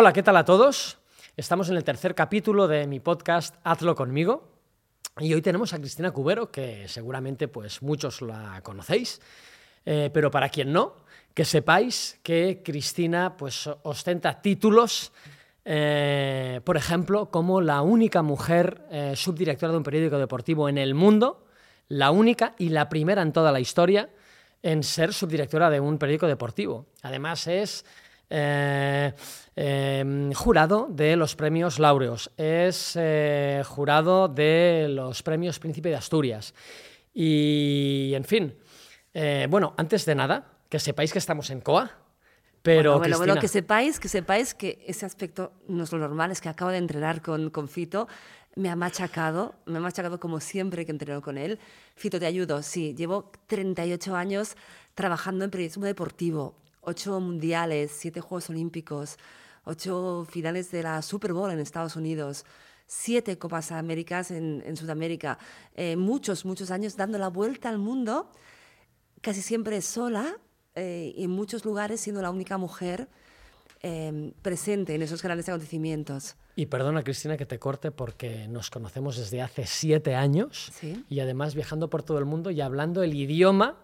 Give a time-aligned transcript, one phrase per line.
[0.00, 0.98] Hola, ¿qué tal a todos?
[1.36, 4.48] Estamos en el tercer capítulo de mi podcast Hazlo conmigo.
[5.18, 9.20] Y hoy tenemos a Cristina Cubero, que seguramente pues, muchos la conocéis,
[9.84, 10.94] eh, pero para quien no,
[11.34, 15.10] que sepáis que Cristina pues, ostenta títulos,
[15.64, 20.94] eh, por ejemplo, como la única mujer eh, subdirectora de un periódico deportivo en el
[20.94, 21.44] mundo,
[21.88, 24.10] la única y la primera en toda la historia
[24.62, 26.86] en ser subdirectora de un periódico deportivo.
[27.02, 27.84] Además es
[28.30, 29.12] eh,
[29.56, 36.54] em, jurado de los premios Laureos, es eh, jurado de los premios Príncipe de Asturias.
[37.14, 38.54] Y, en fin,
[39.14, 41.90] eh, bueno, antes de nada, que sepáis que estamos en COA.
[42.62, 46.40] Pero bueno, bueno, que sepáis, que sepáis que ese aspecto no es lo normal, es
[46.40, 48.08] que acabo de entrenar con, con Fito,
[48.56, 51.58] me ha machacado, me ha machacado como siempre que entreno con él.
[51.94, 54.56] Fito, te ayudo, sí, llevo 38 años
[54.94, 59.16] trabajando en periodismo deportivo, ocho mundiales, siete Juegos Olímpicos,
[59.64, 62.44] ocho finales de la Super Bowl en Estados Unidos,
[62.86, 65.38] siete Copas Américas en, Sudamérica,
[65.74, 68.30] eh, muchos, muchos años dando la vuelta al mundo,
[69.20, 70.38] casi siempre sola,
[70.74, 73.08] eh, en muchos lugares siendo la única mujer
[73.82, 76.36] eh, presente en esos grandes acontecimientos.
[76.56, 80.72] Y perdona, Cristina, que te corte porque nos conocemos desde hace siete años
[81.08, 83.76] y además viajando por todo el mundo y hablando el idioma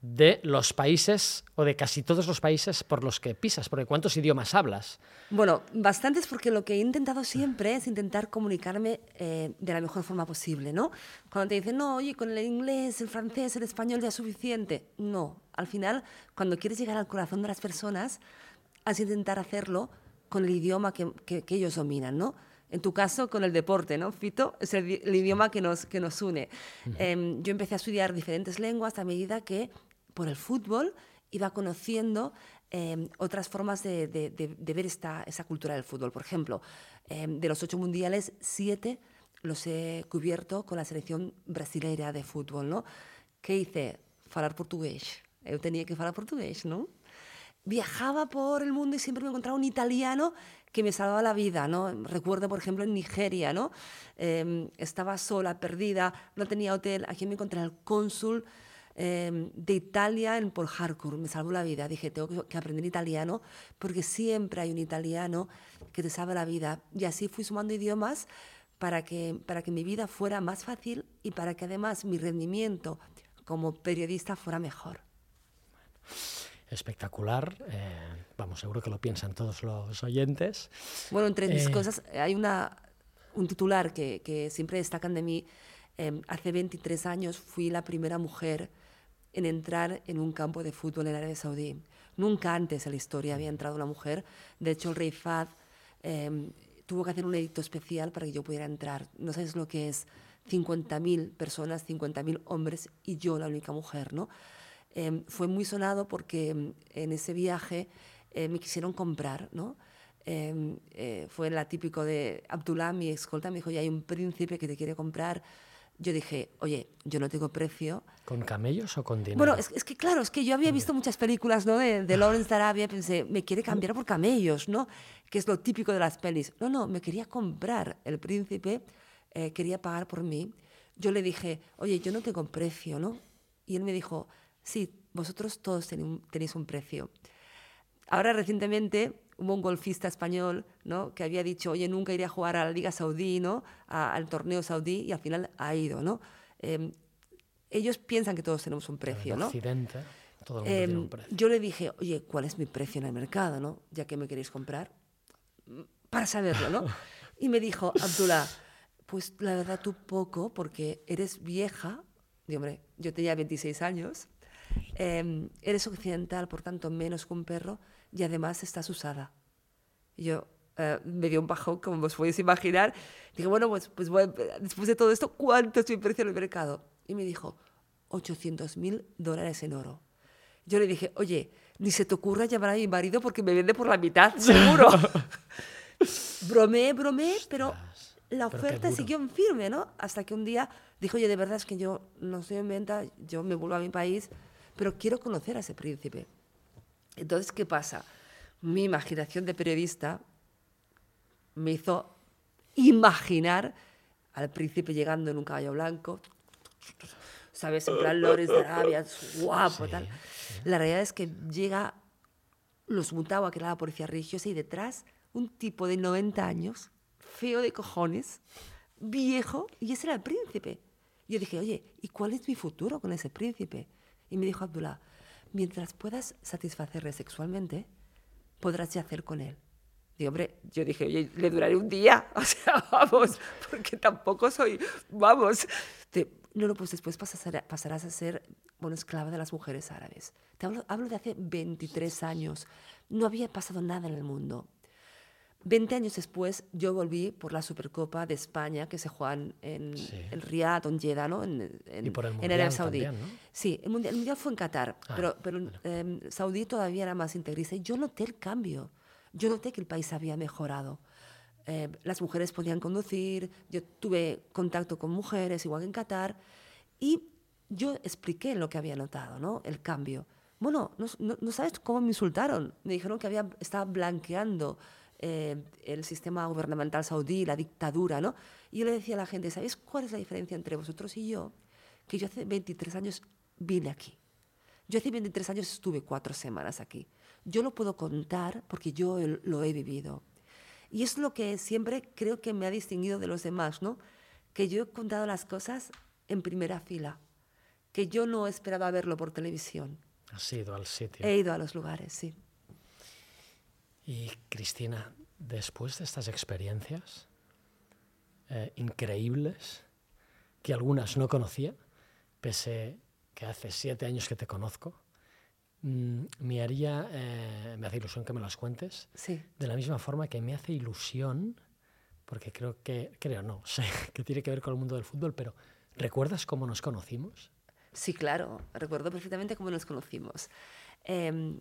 [0.00, 4.16] de los países o de casi todos los países por los que pisas, porque ¿cuántos
[4.16, 5.00] idiomas hablas?
[5.30, 10.04] Bueno, bastantes porque lo que he intentado siempre es intentar comunicarme eh, de la mejor
[10.04, 10.92] forma posible, ¿no?
[11.30, 14.86] Cuando te dicen, no, oye, con el inglés, el francés, el español ya es suficiente.
[14.98, 16.04] No, al final,
[16.36, 18.20] cuando quieres llegar al corazón de las personas,
[18.84, 19.90] has de intentar hacerlo
[20.28, 22.34] con el idioma que, que, ellos dominan, ¿no?
[22.70, 24.54] En tu caso, con el deporte, ¿no, Fito?
[24.60, 26.48] Es el, idioma que nos, que nos une.
[26.98, 29.70] Em, yo empecé a estudiar diferentes lenguas a medida que
[30.18, 30.96] por el fútbol
[31.30, 32.32] iba conociendo
[32.70, 34.08] em, otras formas de,
[34.58, 36.10] ver esta, esa cultura del fútbol.
[36.10, 36.60] Por ejemplo,
[37.08, 38.98] em, de los ocho mundiales, siete
[39.42, 42.84] los he cubierto con la selección brasileña de fútbol, ¿no?
[43.40, 44.00] ¿Qué hice?
[44.26, 45.22] Falar portugués.
[45.44, 46.88] Yo tenía que hablar portugués, ¿no?
[47.64, 50.34] Viajaba por el mundo y siempre me encontraba un italiano
[50.72, 51.92] que me salvaba la vida, ¿no?
[52.02, 53.70] Recuerdo, por ejemplo, en Nigeria, ¿no?
[54.16, 57.04] Em, estaba sola, perdida, no tenía hotel.
[57.06, 58.44] Aquí me encontré al cónsul
[59.00, 61.18] Em, de Italia en Port Harcourt.
[61.18, 61.86] Me salvó la vida.
[61.86, 63.40] Dije, tengo que aprender italiano
[63.78, 65.46] porque siempre hay un italiano
[65.92, 66.82] que te salva la vida.
[66.92, 68.26] Y así fui sumando idiomas
[68.80, 72.98] para que, para que mi vida fuera más fácil y para que además mi rendimiento
[73.44, 74.98] como periodista fuera mejor.
[76.68, 77.54] Espectacular.
[77.70, 80.70] Eh, vamos, seguro que lo piensan todos los oyentes.
[81.12, 82.76] Bueno, entre mis eh, cosas, hay una,
[83.36, 85.46] un titular que, que siempre destacan de mí.
[85.98, 88.70] Em, hace 23 años fui la primera mujer
[89.32, 91.76] en entrar en un campo de fútbol en Arabia Saudí.
[92.16, 94.24] Nunca antes en la historia había entrado una mujer.
[94.58, 95.48] De hecho, el rey Fad
[96.02, 96.50] em,
[96.86, 99.08] tuvo que hacer un edicto especial para que yo pudiera entrar.
[99.18, 100.06] No sabes lo que es
[100.50, 104.28] 50.000 personas, 50.000 hombres y yo la única mujer, ¿no?
[104.94, 107.88] Em, fue muy sonado porque em, en ese viaje
[108.32, 109.76] eh, me quisieron comprar, ¿no?
[110.30, 114.68] Eh, fue la típico de Abdullah, mi escolta, me dijo, ya hay un príncipe que
[114.68, 115.42] te quiere comprar
[115.98, 118.04] yo dije, oye, yo no tengo precio.
[118.24, 119.38] ¿Con camellos o con dinero?
[119.38, 121.78] Bueno, es, que claro, es que yo había visto muchas películas ¿no?
[121.78, 124.86] de, de Lawrence de Arabia y pensé, me quiere cambiar por camellos, ¿no?
[125.28, 126.52] Que es lo típico de las pelis.
[126.60, 127.96] No, no, me quería comprar.
[128.04, 128.82] El príncipe
[129.32, 130.52] eh, quería pagar por mí.
[130.96, 133.18] Yo le dije, oye, yo no tengo precio, ¿no?
[133.66, 134.28] Y él me dijo,
[134.62, 137.10] sí, vosotros todos tenéis un precio.
[138.08, 141.14] Ahora recientemente hubo un golfista español ¿no?
[141.14, 143.64] que había dicho, oye, nunca iré a jugar a la Liga Saudí, ¿no?
[143.86, 146.02] al torneo saudí, y al final ha ido.
[146.02, 146.20] ¿no?
[146.58, 146.92] Em,
[147.70, 149.36] ellos piensan que todos tenemos un precio.
[149.36, 149.46] ¿no?
[149.46, 150.00] Occidente,
[150.44, 151.36] todo el mundo em, un precio.
[151.36, 153.60] Yo le dije, oye, ¿cuál es mi precio en el mercado?
[153.60, 153.80] ¿no?
[153.92, 154.90] Ya que me queréis comprar,
[156.10, 156.68] para saberlo.
[156.68, 156.84] ¿no?
[157.38, 158.46] y me dijo, Abdullah,
[159.06, 162.02] pues la verdad tú poco, porque eres vieja.
[162.48, 164.26] Y hombre, yo tenía 26 años.
[164.94, 167.78] Em, eres occidental, por tanto, menos que un perro
[168.12, 169.32] y además estás usada.
[170.16, 170.46] Y yo
[170.76, 172.94] eh, me dio un bajón, como os podéis imaginar.
[173.36, 174.08] Dije, bueno, pues, pues
[174.60, 176.84] después de todo esto, ¿cuánto es mi precio en el mercado?
[177.06, 177.56] Y me dijo,
[178.08, 180.00] 800 mil dólares en oro.
[180.66, 183.74] Yo le dije, oye, ni se te ocurra llamar a mi marido porque me vende
[183.74, 184.88] por la mitad, seguro.
[186.42, 187.74] bromé, bromé, pero
[188.30, 189.88] la oferta siguió en firme, ¿no?
[189.98, 190.68] Hasta que un día
[191.00, 193.80] dijo, oye, de verdad es que yo no estoy en venta, yo me vuelvo a
[193.80, 194.28] mi país,
[194.76, 196.26] pero quiero conocer a ese príncipe.
[197.20, 198.04] Entonces, ¿qué pasa?
[198.60, 200.20] Mi imaginación de periodista
[201.54, 202.14] me hizo
[202.74, 203.74] imaginar
[204.34, 206.20] al príncipe llegando en un caballo blanco,
[207.52, 207.88] ¿sabes?
[207.88, 209.04] En plan Lores de Arabia,
[209.40, 210.08] guapo, tal.
[210.64, 211.94] La realidad es que llega
[212.86, 217.60] los Mutawa, que era la policía religiosa, y detrás un tipo de 90 años, feo
[217.60, 218.40] de cojones,
[218.98, 220.80] viejo, y ese era el príncipe.
[221.28, 223.86] Yo dije, oye, ¿y cuál es mi futuro con ese príncipe?
[224.30, 225.00] Y me dijo Abdullah,
[225.52, 227.86] mientras puedas satisfacerle sexualmente,
[228.60, 229.56] podrás yacer con él.
[230.16, 233.38] Y hombre, yo dije, oye, le duraré un día, o sea, vamos,
[233.70, 234.78] porque tampoco soy,
[235.10, 235.66] vamos.
[236.54, 238.42] no, no, pues después pasarás a ser,
[238.80, 240.34] bueno, esclava de las mujeres árabes.
[240.58, 242.66] Te hablo, hablo de hace 23 años.
[243.08, 244.66] No había pasado nada en el mundo.
[245.64, 250.40] 20 años después, yo volví por la Supercopa de España que se juega en, en
[250.40, 251.42] Riyadh o en Jeddah, ¿no?
[251.42, 253.02] En, en, y por el mundial en Saudí.
[253.02, 253.38] También, ¿no?
[253.52, 257.14] Sí, el mundial, el mundial, fue en Qatar, ah, pero, pero em, Saudí todavía era
[257.14, 257.74] más integrista.
[257.74, 258.90] Y yo noté el cambio.
[259.32, 261.00] Yo noté que el país había mejorado.
[261.66, 266.36] Eh, las mujeres podían conducir, yo tuve contacto con mujeres, igual que en Qatar,
[266.98, 267.24] y
[267.68, 269.60] yo expliqué lo que había notado, ¿no?
[269.64, 270.26] El cambio.
[270.60, 272.74] Bueno, no, no, sabes cómo me insultaron.
[272.84, 274.78] Me dijeron que había, estaba blanqueando
[275.18, 278.34] eh, el sistema gubernamental saudí, la dictadura, ¿no?
[278.70, 281.28] Y yo le decía a la gente, ¿sabéis cuál es la diferencia entre vosotros y
[281.28, 281.52] yo?
[282.06, 283.22] Que yo hace 23 años
[283.58, 284.16] vine aquí.
[284.86, 287.08] Yo hace 23 años estuve cuatro semanas aquí.
[287.44, 290.22] Yo lo puedo contar porque yo lo he vivido.
[290.90, 293.98] Y es lo que siempre creo que me ha distinguido de los demás, ¿no?
[294.54, 295.90] Que yo he contado las cosas
[296.28, 297.18] en primera fila,
[297.92, 299.98] que yo no esperaba verlo por televisión.
[300.32, 301.26] Has ido al sitio.
[301.26, 302.34] He ido a los lugares, sí.
[304.08, 307.28] Y Cristina, después de estas experiencias
[308.48, 309.84] eh, increíbles,
[310.62, 311.74] que algunas no conocía,
[312.40, 312.96] pese
[313.34, 314.98] que hace siete años que te conozco,
[315.82, 319.42] mm, me haría, eh, me hace ilusión que me las cuentes, sí.
[319.58, 321.60] de la misma forma que me hace ilusión,
[322.24, 323.82] porque creo que, creo no, sé
[324.14, 325.54] que tiene que ver con el mundo del fútbol, pero
[325.98, 327.50] ¿recuerdas cómo nos conocimos?
[327.92, 330.48] Sí, claro, recuerdo perfectamente cómo nos conocimos.
[331.04, 331.60] Eh,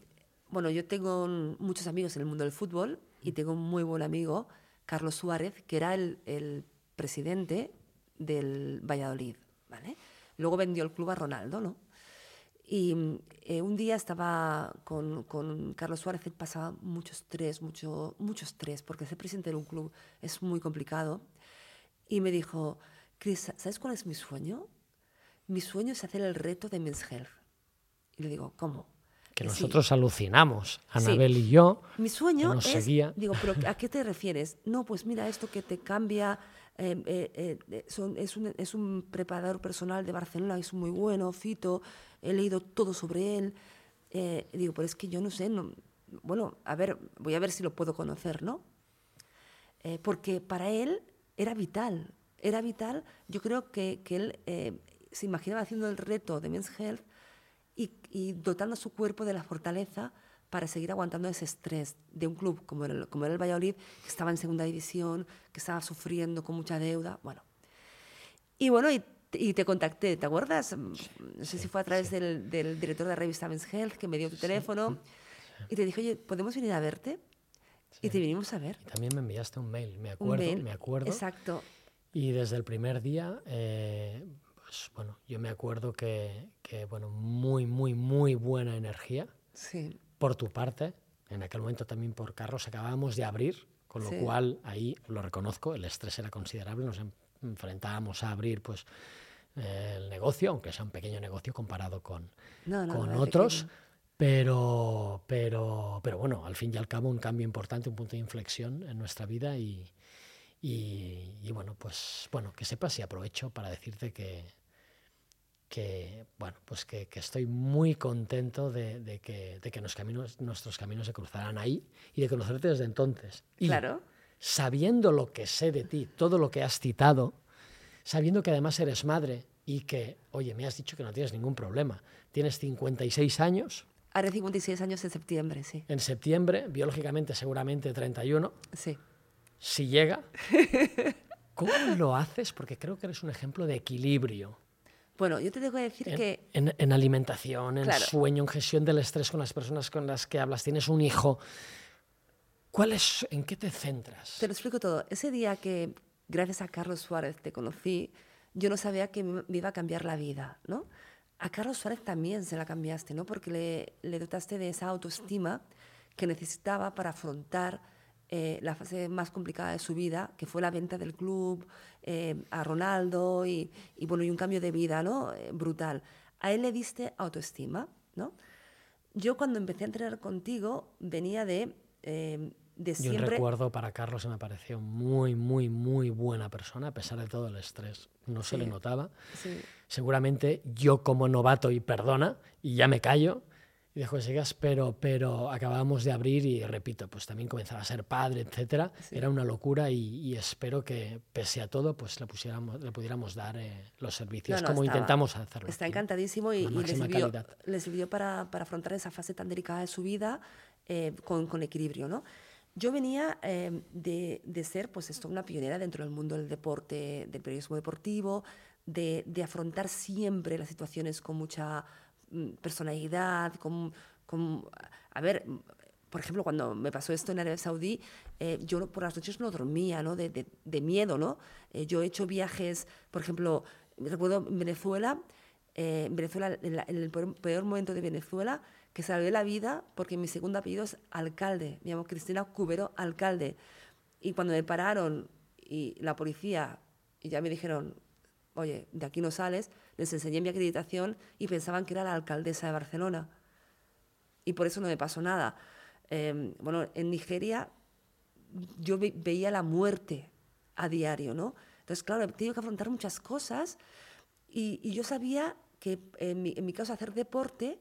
[0.50, 1.28] bueno, yo tengo
[1.60, 4.48] muchos amigos en el mundo del fútbol y tengo un muy buen amigo,
[4.86, 6.66] Carlos Suárez, que era el,
[6.96, 7.72] presidente
[8.18, 9.36] del Valladolid,
[9.70, 9.96] ¿vale?
[10.38, 11.76] Luego vendió el club a Ronaldo, ¿no?
[12.66, 12.96] Y
[13.44, 18.82] eh, un día estaba con, con, Carlos Suárez, él pasaba mucho estrés, mucho, mucho estrés,
[18.82, 19.92] porque ser presidente de un club
[20.22, 21.22] es muy complicado.
[22.10, 22.80] Y me dijo,
[23.20, 24.68] Chris, ¿sabes cuál es mi sueño?
[25.46, 27.30] Mi sueño es hacer el reto de Men's Health.
[28.18, 28.88] Y le digo, ¿cómo?
[29.38, 31.84] Que nosotros alucinamos, Anabel y yo.
[32.00, 34.58] Mi sueño es, digo, pero ¿a qué te refieres?
[34.66, 36.40] No, pues mira, esto que te cambia,
[36.76, 38.18] eh, eh, eh, es, un,
[38.58, 41.84] es, un, preparador personal de Barcelona, es muy bueno, Fito,
[42.24, 43.54] he leído todo sobre él.
[44.54, 45.72] digo, pero es que yo no sé, no,
[46.24, 48.64] bueno, a ver, voy a ver si lo puedo conocer, ¿no?
[50.02, 51.02] porque para él
[51.38, 54.82] era vital, era vital, yo creo que, que él
[55.12, 57.04] se imaginaba haciendo el reto de Men's Health
[57.78, 60.12] y, dotando a su cuerpo de la fortaleza
[60.50, 64.08] para seguir aguantando ese estrés de un club como el, como era el Valladolid, que
[64.08, 67.20] estaba en segunda división, que estaba sufriendo con mucha deuda.
[67.22, 67.44] Bueno,
[68.58, 69.04] y bueno, y,
[69.54, 70.76] te contacté, ¿te acuerdas?
[70.76, 70.96] No
[71.44, 74.18] sé si fue a través del, del, director de la revista Men's Health que me
[74.18, 74.98] dio tu teléfono
[75.70, 77.20] y te dije, oye, ¿podemos venir a verte?
[78.02, 78.78] Y te vinimos a ver.
[78.86, 81.08] Y también me enviaste un mail, me acuerdo, me acuerdo.
[81.08, 81.62] Exacto.
[82.14, 84.26] Y desde el primer día, eh,
[84.68, 89.26] pues bueno, yo me acuerdo que, que, bueno, muy, muy, muy buena energía.
[89.54, 89.98] Sí.
[90.18, 90.94] Por tu parte,
[91.30, 95.74] en aquel momento también por Carlos, acabábamos de abrir, con lo cual ahí lo reconozco,
[95.74, 97.00] el estrés era considerable, nos
[97.42, 98.86] enfrentábamos a abrir pues
[99.56, 102.30] el negocio, aunque sea un pequeño negocio comparado con,
[102.66, 103.68] con otros.
[104.18, 108.20] Pero, pero, pero bueno, al fin y al cabo un cambio importante, un punto de
[108.20, 109.86] inflexión en nuestra vida y,
[110.62, 114.46] y, bueno, pues bueno, que sepas y aprovecho para decirte que,
[115.70, 120.42] que bueno, pues que, que estoy muy contento de, de, que, de que los caminos,
[120.42, 121.84] nuestros caminos se cruzarán ahí
[122.16, 123.44] y de conocerte desde entonces.
[123.60, 124.02] Y claro.
[124.40, 127.34] sabiendo lo que sé de ti, todo lo que has citado,
[128.04, 131.54] sabiendo que además eres madre y que, oye, me has dicho que no tienes ningún
[131.54, 133.86] problema, tienes 56 años.
[134.14, 135.84] Haré 56 años en septiembre, sí.
[135.88, 138.52] En septiembre, biológicamente seguramente 31.
[138.74, 138.98] Sí
[139.60, 140.22] si llega,
[141.54, 142.54] ¿cómo lo haces?
[142.54, 144.58] Porque creo que eres un ejemplo de equilibrio.
[145.18, 146.48] Bueno, yo te tengo que decir que...
[146.54, 150.64] En, alimentación, en sueño, en gestión del estrés con las personas con las que hablas,
[150.64, 151.40] tienes un hijo.
[152.70, 154.38] ¿Cuál es, ¿En qué te centras?
[154.40, 155.06] Te lo explico todo.
[155.10, 155.96] Ese día que,
[156.28, 158.12] gracias a Carlos Suárez, te conocí,
[158.54, 160.86] yo no sabía que me iba a cambiar la vida, ¿no?
[161.40, 163.26] A Carlos Suárez también se la cambiaste, ¿no?
[163.26, 165.62] Porque le, le dotaste de esa autoestima
[166.16, 167.82] que necesitaba para afrontar
[168.30, 171.66] eh, la fase más complicada de su vida, que fue la venta del club
[172.04, 175.34] eh, a Ronaldo y, bueno, y un cambio de vida ¿no?
[175.34, 176.04] Eh, brutal.
[176.40, 177.88] A él le diste autoestima.
[178.16, 178.34] ¿no?
[179.14, 181.76] Yo cuando empecé a entrenar contigo venía de
[182.78, 183.32] de Y un siempre...
[183.32, 187.48] recuerdo para Carlos se me pareció muy, muy, muy buena persona, a pesar de todo
[187.48, 188.10] el estrés.
[188.26, 189.10] No se le notaba.
[189.36, 189.60] Sí.
[189.88, 193.42] Seguramente yo como novato y perdona, y ya me callo,
[193.98, 197.84] y dejo que sigas, pero, pero acabábamos de abrir y repito, pues también comenzaba a
[197.84, 198.92] ser padre, etcétera.
[199.10, 203.34] Era una locura y, y espero que pese a todo, pues le, pusiéramos, le pudiéramos
[203.34, 205.68] dar eh, los servicios No, no, como estaba- intentamos hacerlo.
[205.70, 207.32] Está encantadísimo y, y le sirvió,
[207.66, 210.42] le sirvió para, para afrontar esa fase tan delicada de su vida
[210.88, 212.24] eh, con, con equilibrio, ¿no?
[212.76, 217.28] Yo venía eh, de, de ser, pues esto, una pionera dentro del mundo del deporte,
[217.32, 218.44] del periodismo deportivo,
[218.86, 221.84] de, de afrontar siempre las situaciones con mucha
[222.62, 223.94] personalidad, con,
[224.26, 224.66] con-
[225.14, 225.60] a ver, mm,
[226.10, 228.00] por ejemplo, cuando me pasó esto en Arabia Saudí,
[228.40, 230.16] eh, yo por las noches no dormía, ¿no?
[230.16, 231.38] De, de- miedo, ¿no?
[231.74, 233.64] Eh, yo he hecho viajes, por ejemplo,
[233.98, 235.20] recuerdo en Venezuela,
[235.76, 238.62] eh, en Venezuela, en, la- en el peor, peor momento de Venezuela,
[238.94, 243.56] que salvé la vida porque mi segundo apellido es alcalde, me llamo Cristina Cubero Alcalde.
[244.22, 246.80] Y cuando me pararon y la policía,
[247.22, 247.96] y ya me dijeron,
[248.56, 252.68] oye, de aquí no sales, les enseñé mi acreditación y pensaban que era la alcaldesa
[252.68, 253.30] de Barcelona.
[254.46, 255.56] Y por eso no me pasó nada.
[256.10, 257.70] Eh, bueno, en Nigeria
[258.80, 260.30] yo ve- veía la muerte
[260.76, 261.56] a diario, ¿no?
[261.80, 263.78] Entonces, claro, he tenido que afrontar muchas cosas
[264.48, 267.80] y, yo sabía que en mi, en caso hacer deporte,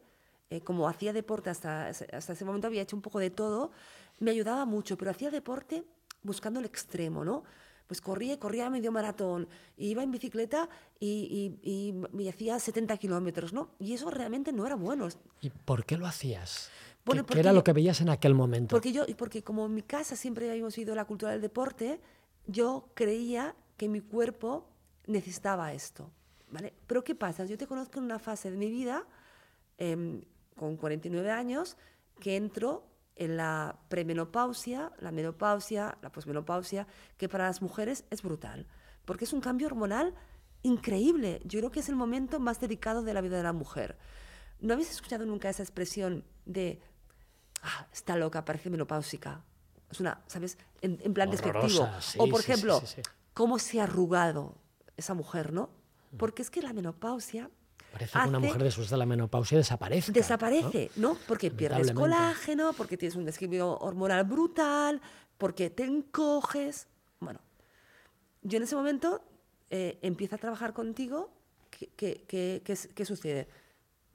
[0.50, 3.70] eh, como hacía deporte hasta, hasta ese momento, había hecho un poco de todo,
[4.18, 5.84] me ayudaba mucho, pero hacía deporte
[6.22, 7.44] buscando el extremo, ¿no?
[7.86, 12.58] Pues corría, y corría medio maratón, y iba en bicicleta y, y- y me hacía
[12.58, 13.70] 70 kilómetros, ¿no?
[13.78, 15.08] Y eso realmente no era bueno.
[15.40, 16.70] ¿Y por qué lo hacías?
[17.04, 18.74] Bueno, ¿Qué, porque era lo que veías en aquel momento?
[18.74, 22.00] Porque yo, porque como en mi casa siempre habíamos ido la cultura del deporte,
[22.48, 24.66] yo creía que mi cuerpo
[25.06, 26.10] necesitaba esto,
[26.50, 26.72] ¿vale?
[26.88, 27.44] Pero ¿qué pasa?
[27.44, 29.04] Yo te conozco en una fase de mi vida,
[29.78, 30.22] em,
[30.56, 31.76] con 49 años,
[32.18, 32.85] que entro
[33.16, 38.66] en la premenopausia, la menopausia, la posmenopausia, que para las mujeres es brutal,
[39.04, 40.14] porque es un cambio hormonal
[40.62, 41.40] increíble.
[41.44, 43.96] Yo creo que es el momento más delicado de la vida de la mujer.
[44.60, 46.80] ¿No habéis escuchado nunca esa expresión de
[47.62, 49.42] "Ah, está loca, parece menopáusica.
[49.90, 50.58] Es una, ¿sabes?
[50.82, 51.88] En, en plan Horrorosa, despectivo.
[52.00, 53.00] sí, o, por sí, ejemplo, sí.
[53.34, 54.56] cómo se ha arrugado
[54.96, 55.70] esa mujer, ¿no?
[56.18, 57.50] Porque es que la menopausia
[57.92, 60.12] Parece que una hace- mujer después de la menopausia desaparece.
[60.12, 61.16] desaparece, ¿no?
[61.26, 65.00] Porque pierdes colágeno, porque tienes un desequilibrio hormonal brutal,
[65.38, 66.88] porque te encoges.
[67.20, 67.40] Bueno,
[68.42, 69.22] yo en ese momento
[69.70, 71.30] eh, empiezo a trabajar contigo.
[71.70, 73.48] ¿Qué, qué- qué- qué qué sucede?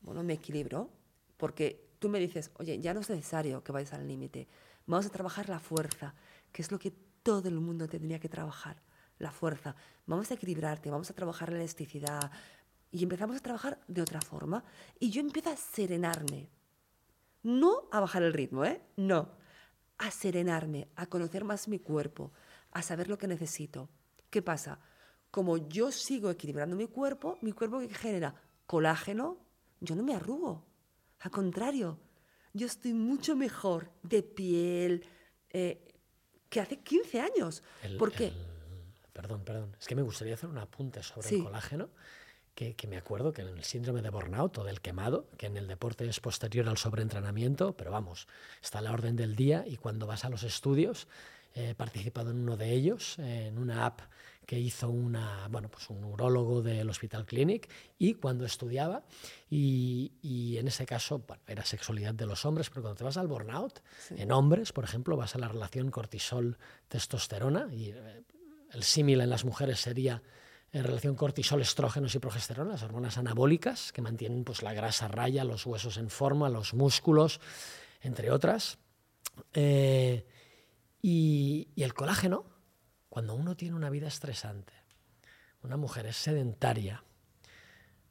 [0.01, 0.90] Bueno, me equilibro,
[1.38, 4.48] porque tú me dices, oye, ya no es necesario que vayas al límite.
[4.88, 6.16] Vamos a trabajar la fuerza,
[6.51, 6.92] que es lo que
[7.24, 8.82] todo el mundo tendría que trabajar,
[9.20, 9.75] la fuerza.
[10.08, 12.32] Vamos a equilibrarte, vamos a trabajar la elasticidad.
[12.91, 14.63] Y empezamos a trabajar de otra forma.
[15.00, 16.50] Y yo empiezo a serenarme.
[17.43, 18.81] No a bajar el ritmo, ¿eh?
[18.98, 19.29] No.
[19.98, 22.31] A serenarme, a conocer más mi cuerpo,
[22.71, 23.89] a saber lo que necesito.
[24.29, 24.79] ¿Qué pasa?
[25.29, 29.38] Como yo sigo equilibrando mi cuerpo, mi cuerpo que genera colágeno,
[29.79, 30.65] yo no me arrugo.
[31.19, 32.00] Al contrario,
[32.53, 35.05] yo estoy mucho mejor de piel
[35.50, 35.88] eh,
[36.50, 37.63] que hace 15 años.
[37.83, 38.27] El- ¿Por qué?
[38.27, 38.33] el-
[39.13, 39.75] perdón, perdón.
[39.79, 41.36] Es que me gustaría hacer un apunte sobre Sí.
[41.36, 41.89] el colágeno.
[42.53, 45.58] Que, que me acuerdo que en el síndrome de burnout o del quemado, que en
[45.58, 48.27] el deporte es posterior al sobreentrenamiento, pero vamos,
[48.62, 51.08] está a la orden del día y cuando vas a los estudios,
[51.55, 54.01] eh, he participado en uno de ellos, eh, en una app
[54.46, 59.03] que hizo una, bueno, pues un neurólogo del Hospital Clinic y cuando estudiaba,
[59.50, 63.17] y, y en ese caso bueno, era sexualidad de los hombres, pero cuando te vas
[63.17, 68.24] al burnout, en hombres, por ejemplo, vas a la relación cortisol-testosterona y eh,
[68.72, 70.22] el símil en las mujeres sería
[70.74, 75.44] en relación cortisol, estrógenos y progesterona, las hormonas anabólicas que mantienen pues, la grasa raya,
[75.44, 77.42] los huesos en forma, los músculos,
[78.01, 78.78] entre otras.
[79.54, 80.25] Eh,
[81.01, 82.46] y, y el colágeno,
[83.10, 84.74] cuando uno tiene una vida estresante,
[85.63, 87.04] una mujer es sedentaria,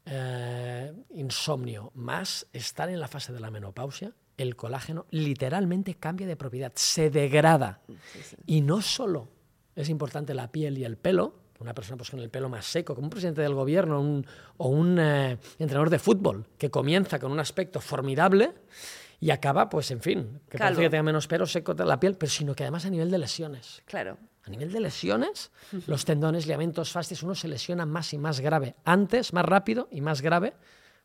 [0.06, 6.36] eh, insomnio, más estar en la fase de la menopausia, el colágeno literalmente cambia de
[6.36, 7.82] propiedad, se degrada.
[8.46, 9.28] Y no solo
[9.76, 12.94] es importante la piel y el pelo, una persona pues, con el pelo más seco,
[12.94, 14.26] como un presidente del gobierno un-
[14.56, 18.52] o un eh, entrenador de fútbol, que comienza con un aspecto formidable
[19.20, 22.16] y acaba, pues en fin, que parece que tenga menos pelo seco de la piel,
[22.16, 23.82] pero sino que además a nivel de lesiones.
[23.84, 24.16] Claro.
[24.44, 25.50] A nivel de lesiones,
[25.86, 30.00] los tendones, ligamentos, fascias, uno se lesiona más y más grave antes, más rápido y
[30.00, 30.54] más grave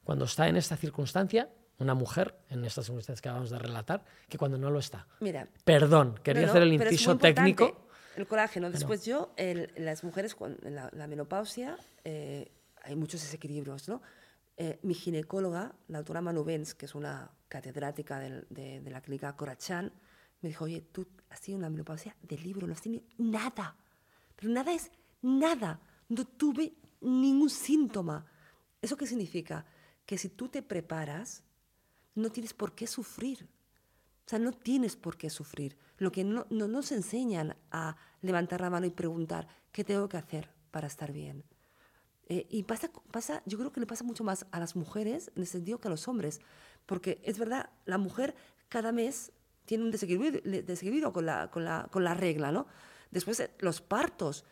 [0.06, 4.38] cuando está en esta circunstancia, una mujer, en estas circunstancias que acabamos de relatar, que
[4.38, 5.06] cuando no lo está.
[5.20, 7.85] Mira, Perdón, quería No, hacer el inciso técnico.
[8.16, 8.70] El colágeno.
[8.70, 12.52] Después yo, el- las mujeres, con la, la menopausia, eh,
[12.84, 14.02] hay muchos desequilibrios, ¿no?
[14.58, 19.02] Eh, mi ginecóloga, la doctora Manu Benz, que es una catedrática del- de, de la
[19.02, 19.92] clínica Corachán,
[20.42, 23.76] me dijo, oye, tú has tenido una menopausia de libro, no has tenido nada.
[24.36, 24.92] Pero nada es
[25.22, 25.80] nada.
[26.08, 28.26] No tuve ningún síntoma.
[28.82, 29.66] ¿Eso qué significa?
[30.06, 31.44] Que si tú te preparas,
[32.14, 33.48] no tienes por qué sufrir.
[34.25, 35.77] O sea, no tienes por qué sufrir.
[35.98, 40.17] Lo que no, no nos enseñan a levantar la mano y preguntar, ¿qué tengo que
[40.17, 41.44] hacer para estar bien?
[42.27, 45.44] Eh, y pasa, pasa, yo creo que le pasa mucho más a las mujeres en
[45.44, 46.41] el sentido que a los hombres.
[46.86, 48.36] Porque es verdad, la mujer
[48.67, 49.32] cada mes
[49.65, 52.67] tiene un desequilibrio, desequilibrio con, la, con, la, con la regla, ¿no?
[53.12, 54.44] Después eh, los partos,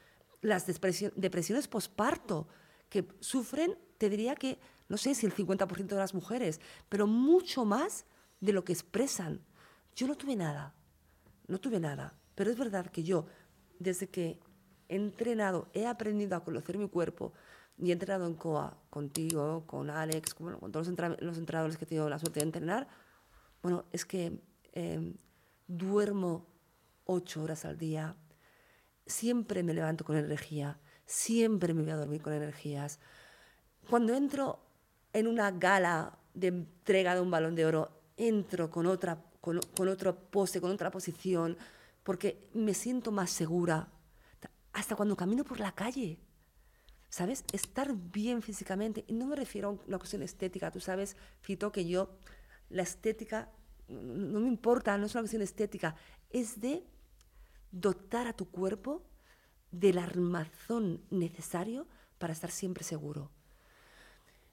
[0.41, 2.47] las depresiones posparto,
[2.89, 7.65] que sufren, te diría que, no sé si el 50% de las mujeres, pero mucho
[7.65, 8.05] más
[8.39, 9.41] de lo que expresan.
[9.95, 10.73] Yo no tuve nada,
[11.47, 13.27] no tuve nada, pero es verdad que yo,
[13.79, 14.39] desde que
[14.89, 17.33] he entrenado, he aprendido a conocer mi cuerpo
[17.77, 21.87] y he entrenado en COA contigo, con Alex, con, con todos los entrenadores que he
[21.87, 22.87] tenido la suerte de entrenar,
[23.63, 24.41] bueno, es que
[24.73, 25.15] em,
[25.67, 26.45] duermo
[27.05, 28.15] ocho horas al día,
[29.05, 32.99] siempre me levanto con energía, siempre me voy a dormir con energías.
[33.89, 34.59] Cuando entro
[35.13, 39.89] en una gala de entrega de un balón de oro, entro con otra, con, con
[39.89, 41.57] otro pose, con otra posición,
[42.01, 43.89] porque me siento más segura.
[44.71, 46.17] Hasta cuando camino por la calle,
[47.09, 47.43] ¿sabes?
[47.51, 49.03] Estar bien físicamente.
[49.05, 50.71] Y no me refiero a una cuestión estética.
[50.71, 52.15] Tú sabes, Fito, que yo,
[52.69, 53.51] la estética,
[53.89, 55.93] no me importa, no es una cuestión estética.
[56.29, 56.85] Es de
[57.69, 59.03] dotar a tu cuerpo
[59.71, 61.85] del armazón necesario
[62.17, 63.29] para estar siempre seguro.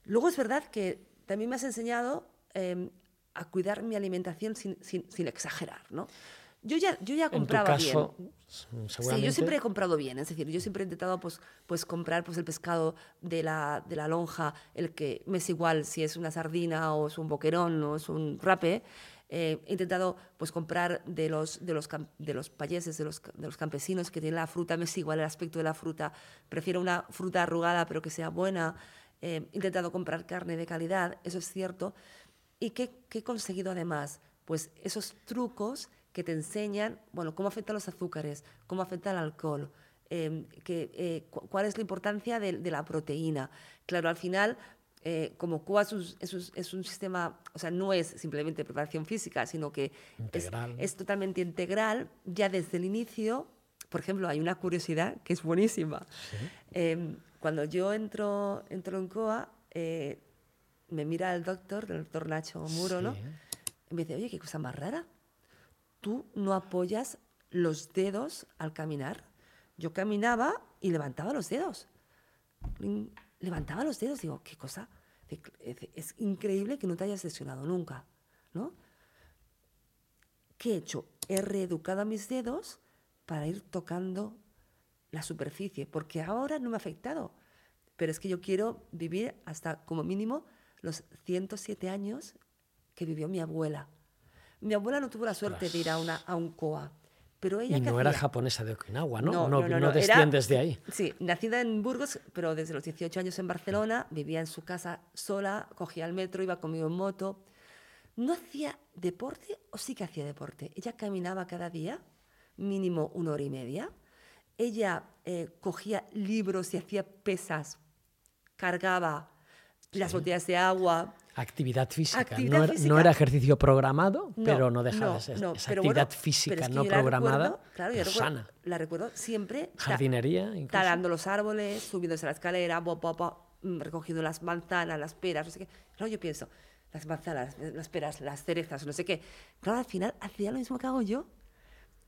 [0.02, 2.90] Luego es verdad que también me has enseñado em,
[3.34, 6.08] a cuidar mi alimentación sin, sin exagerar, ¿no?
[6.62, 7.96] Yo ya, yo ya compraba bien.
[8.46, 12.22] Sí, yo siempre he comprado bien, es decir, yo siempre he intentado pues, pues comprar
[12.22, 16.16] pues, el pescado de la, de la lonja, el que me es igual si es
[16.16, 18.82] una sardina o es un boquerón o es un rape.
[19.30, 23.46] Eh, he intentado pues, comprar de los, de los, de los payeses, de los, de
[23.46, 26.12] los campesinos que tienen la fruta, me es igual el aspecto de la fruta,
[26.48, 28.74] prefiero una fruta arrugada pero que sea buena.
[29.22, 31.94] Eh, he intentado comprar carne de calidad, eso es cierto.
[32.60, 34.20] ¿Y qué, qué he conseguido además?
[34.44, 39.70] Pues esos trucos que te enseñan, bueno, cómo afectan los azúcares, cómo afecta el alcohol,
[40.08, 43.50] em, que, eh, cuál es la importancia de, la proteína.
[43.86, 44.58] Claro, al final,
[45.02, 45.92] eh, como COA es
[46.74, 49.92] un, sistema, o sea, no es simplemente preparación física, sino que
[50.32, 53.46] es, totalmente integral, ya desde el inicio,
[53.88, 56.06] por ejemplo, hay una curiosidad que es buenísima.
[56.72, 59.48] Em, cuando yo entro, entro en COA,
[60.90, 63.14] me mira el doctor, el doctor Nacho Muro, ¿no?
[63.90, 65.06] Y me dice, oye, qué cosa más rara
[66.00, 67.18] tú no apoyas
[67.50, 69.24] los dedos al caminar.
[69.76, 71.88] Yo caminaba y levantaba los dedos.
[73.38, 74.88] Levantaba los dedos, digo, qué cosa.
[75.94, 78.04] Es increíble que no te hayas lesionado nunca,
[78.52, 78.74] ¿no?
[80.58, 81.06] ¿Qué he hecho?
[81.28, 82.80] He reeducado a mis dedos
[83.24, 84.36] para ir tocando
[85.10, 87.32] la superficie, porque ahora no me ha afectado.
[87.96, 90.44] Pero es que yo quiero vivir hasta como mínimo
[90.82, 92.34] los 107 años
[92.94, 93.88] que vivió mi abuela.
[94.60, 96.92] Mi abuela no tuvo la suerte de ir a, una, a un COA.
[97.40, 99.32] Pero ella y no era japonesa de Okinawa, ¿no?
[99.32, 100.78] No, no, no, no desciendes de ahí.
[100.92, 105.00] Sí, nacida en Burgos, pero desde los 18 años en Barcelona, vivía en su casa
[105.14, 107.42] sola, cogía el metro, iba conmigo en moto.
[108.16, 110.70] No hacía deporte o sí que hacía deporte.
[110.74, 111.98] Ella caminaba cada día,
[112.58, 113.90] mínimo una hora y media.
[114.58, 117.78] Ella eh, cogía libros y hacía pesas,
[118.56, 119.30] cargaba
[119.92, 122.36] las botellas de agua, Actividad física.
[122.38, 125.36] no, era, ejercicio programado, pero no dejaba de ser.
[125.36, 128.48] esa actividad física no programada, claro, sana.
[128.64, 129.70] La recuerdo siempre.
[129.76, 135.52] Jardinería, Talando los árboles, subiéndose a la escalera, mm, recogiendo las manzanas, las peras, no
[135.52, 135.68] sé qué.
[135.96, 136.48] Claro, yo pienso,
[136.92, 139.22] las manzanas, las peras, las cerezas, no sé qué.
[139.60, 141.26] Claro, al final hacía lo mismo que hago yo.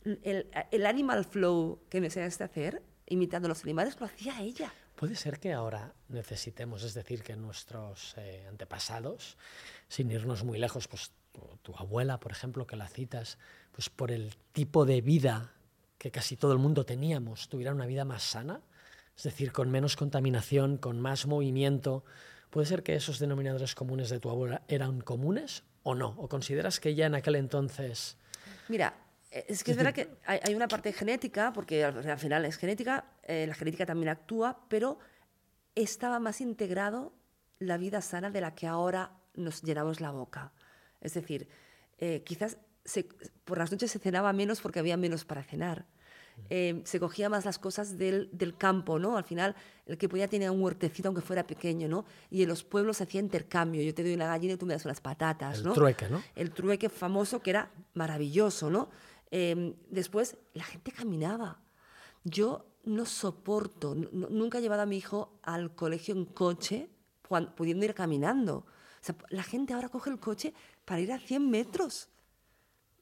[0.04, 4.72] El, el animal flow que me enseñaste a hacer, imitando los animales, lo hacía ella.
[5.02, 9.36] Puede ser que ahora necesitemos, es decir, que nuestros eh, antepasados,
[9.88, 11.10] sin irnos muy lejos, pues
[11.60, 13.36] tu, abuela, por ejemplo, que la citas,
[13.72, 15.54] pues por el tipo de vida
[15.98, 18.60] que casi todo el mundo teníamos, tuviera una vida más sana,
[19.16, 22.04] es decir, con menos contaminación, con más movimiento.
[22.50, 26.14] ¿Puede ser que esos denominadores comunes de tu abuela eran comunes o no?
[26.16, 28.18] ¿O consideras que ya en aquel entonces...
[28.68, 28.94] Mira,
[29.32, 33.46] es que es verdad que hay, una parte genética, porque al, final es genética, eh,
[33.46, 34.98] la genética también actúa, pero
[35.74, 37.14] estaba más integrado
[37.58, 40.52] la vida sana de la que ahora nos llenamos la boca.
[41.00, 41.48] Es decir,
[41.98, 42.58] eh, quizás
[43.44, 45.86] por las noches se cenaba menos porque había menos para cenar.
[46.50, 49.16] Eh, se cogía más las cosas del, del, campo, ¿no?
[49.16, 49.54] Al final,
[49.86, 52.04] el que podía tener un huertecito aunque fuera pequeño, ¿no?
[52.30, 53.82] Y en los pueblos se hacía intercambio.
[53.82, 56.22] Yo te doy una gallina y tú me das unas patatas, el trueque, ¿no?
[56.34, 58.88] El trueque famoso que era maravilloso, ¿no?
[59.30, 61.60] Em, después, la gente caminaba.
[62.24, 66.90] Yo no soporto, nunca he llevado a mi hijo al colegio en coche,
[67.56, 68.66] pudiendo ir caminando.
[69.30, 70.52] la gente ahora coge el coche
[70.84, 72.08] para ir a 100 metros.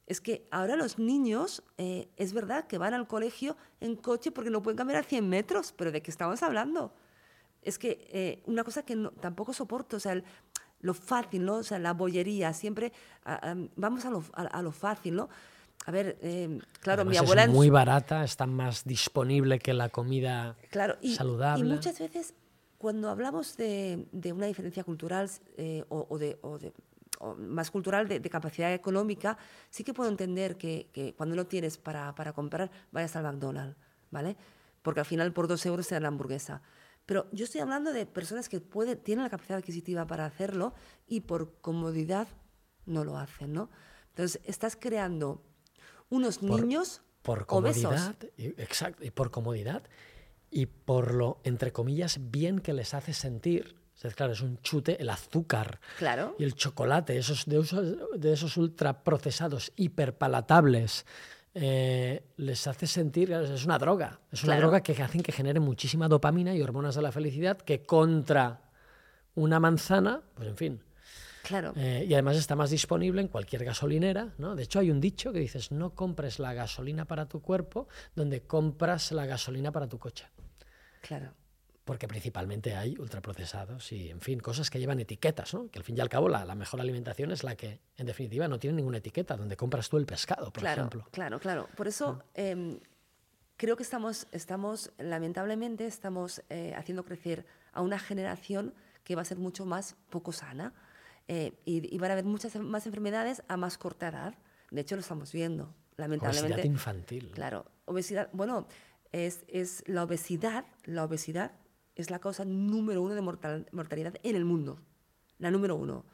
[0.07, 4.51] Es que ahora los niños, eh, es verdad que van al colegio en coche porque
[4.51, 6.93] no pueden caminar a 100 metros, pero ¿de qué estamos hablando?
[7.63, 10.21] Es que eh, una cosa que tampoco soporto, o sea,
[10.81, 11.57] lo fácil, ¿no?
[11.57, 12.93] O sea, la bollería, siempre
[13.77, 15.29] vamos a lo, a lo fácil, ¿no?
[15.87, 17.45] A ver, eh, claro, mi abuela...
[17.45, 21.65] Es muy barata, está más disponible que la comida claro, y, saludable.
[21.65, 22.35] Y muchas veces,
[22.79, 26.73] cuando hablamos de, de una diferencia cultural eh, o, de, o, de,
[27.39, 29.39] más cultural de, capacidad económica,
[29.71, 33.77] sí que puedo entender que, que cuando no tienes para, para, comprar, vayas al McDonald's,
[34.11, 34.37] ¿vale?
[34.83, 36.63] Porque al final por dos euros te dan la hamburguesa.
[37.07, 40.75] Pero yo estoy hablando de personas que puede, tienen la capacidad adquisitiva para hacerlo
[41.07, 42.29] y por comodidad
[42.87, 43.71] no lo hacen, ¿no?
[44.11, 45.43] Entonces, estás creando
[46.11, 49.83] unos niños por comodidad, exacto, y por comodidad
[50.51, 53.77] y por lo entre comillas bien que les hace sentir.
[54.03, 56.35] Es claro, es un chute el azúcar claro.
[56.39, 61.05] y el chocolate, esos de, esos, de esos ultraprocesados hiperpalatables.
[61.53, 66.09] Eh, les hace sentir, es una droga, es una droga que hacen que genere muchísima
[66.09, 68.71] dopamina y hormonas de la felicidad que contra
[69.35, 70.83] una manzana, pues en fin,
[71.43, 71.73] Claro.
[71.77, 74.35] Eh, y además está más disponible en cualquier gasolinera.
[74.39, 74.55] ¿no?
[74.55, 78.43] De hecho, hay un dicho que dices, no compres la gasolina para tu cuerpo donde
[78.43, 80.27] compras la gasolina para tu coche.
[81.01, 81.33] Claro.
[81.85, 85.69] Porque principalmente hay ultraprocesados y, en fin, cosas que llevan etiquetas, ¿no?
[85.71, 88.59] que al fin y al cabo la, mejor alimentación es la que, en definitiva, no
[88.59, 91.09] tiene ninguna etiqueta, donde compras tú el pescado, por ejemplo.
[91.11, 91.69] Claro, claro.
[91.77, 92.79] Por eso em,
[93.57, 99.25] creo que estamos, estamos lamentablemente, estamos eh, haciendo crecer a una generación que va a
[99.25, 100.73] ser mucho más poco sana
[101.33, 104.35] eh, y, van a haber muchas más enfermedades a más corta edad.
[104.73, 106.55] De hecho, lo estamos viendo, lamentablemente.
[106.55, 107.31] Obesidad infantil.
[107.33, 108.29] Claro, obesidad.
[108.33, 108.67] Bueno,
[109.13, 111.53] es, es la obesidad, la obesidad
[111.95, 114.81] es la causa número uno de mortalidad en el mundo.
[115.39, 116.05] La número uno.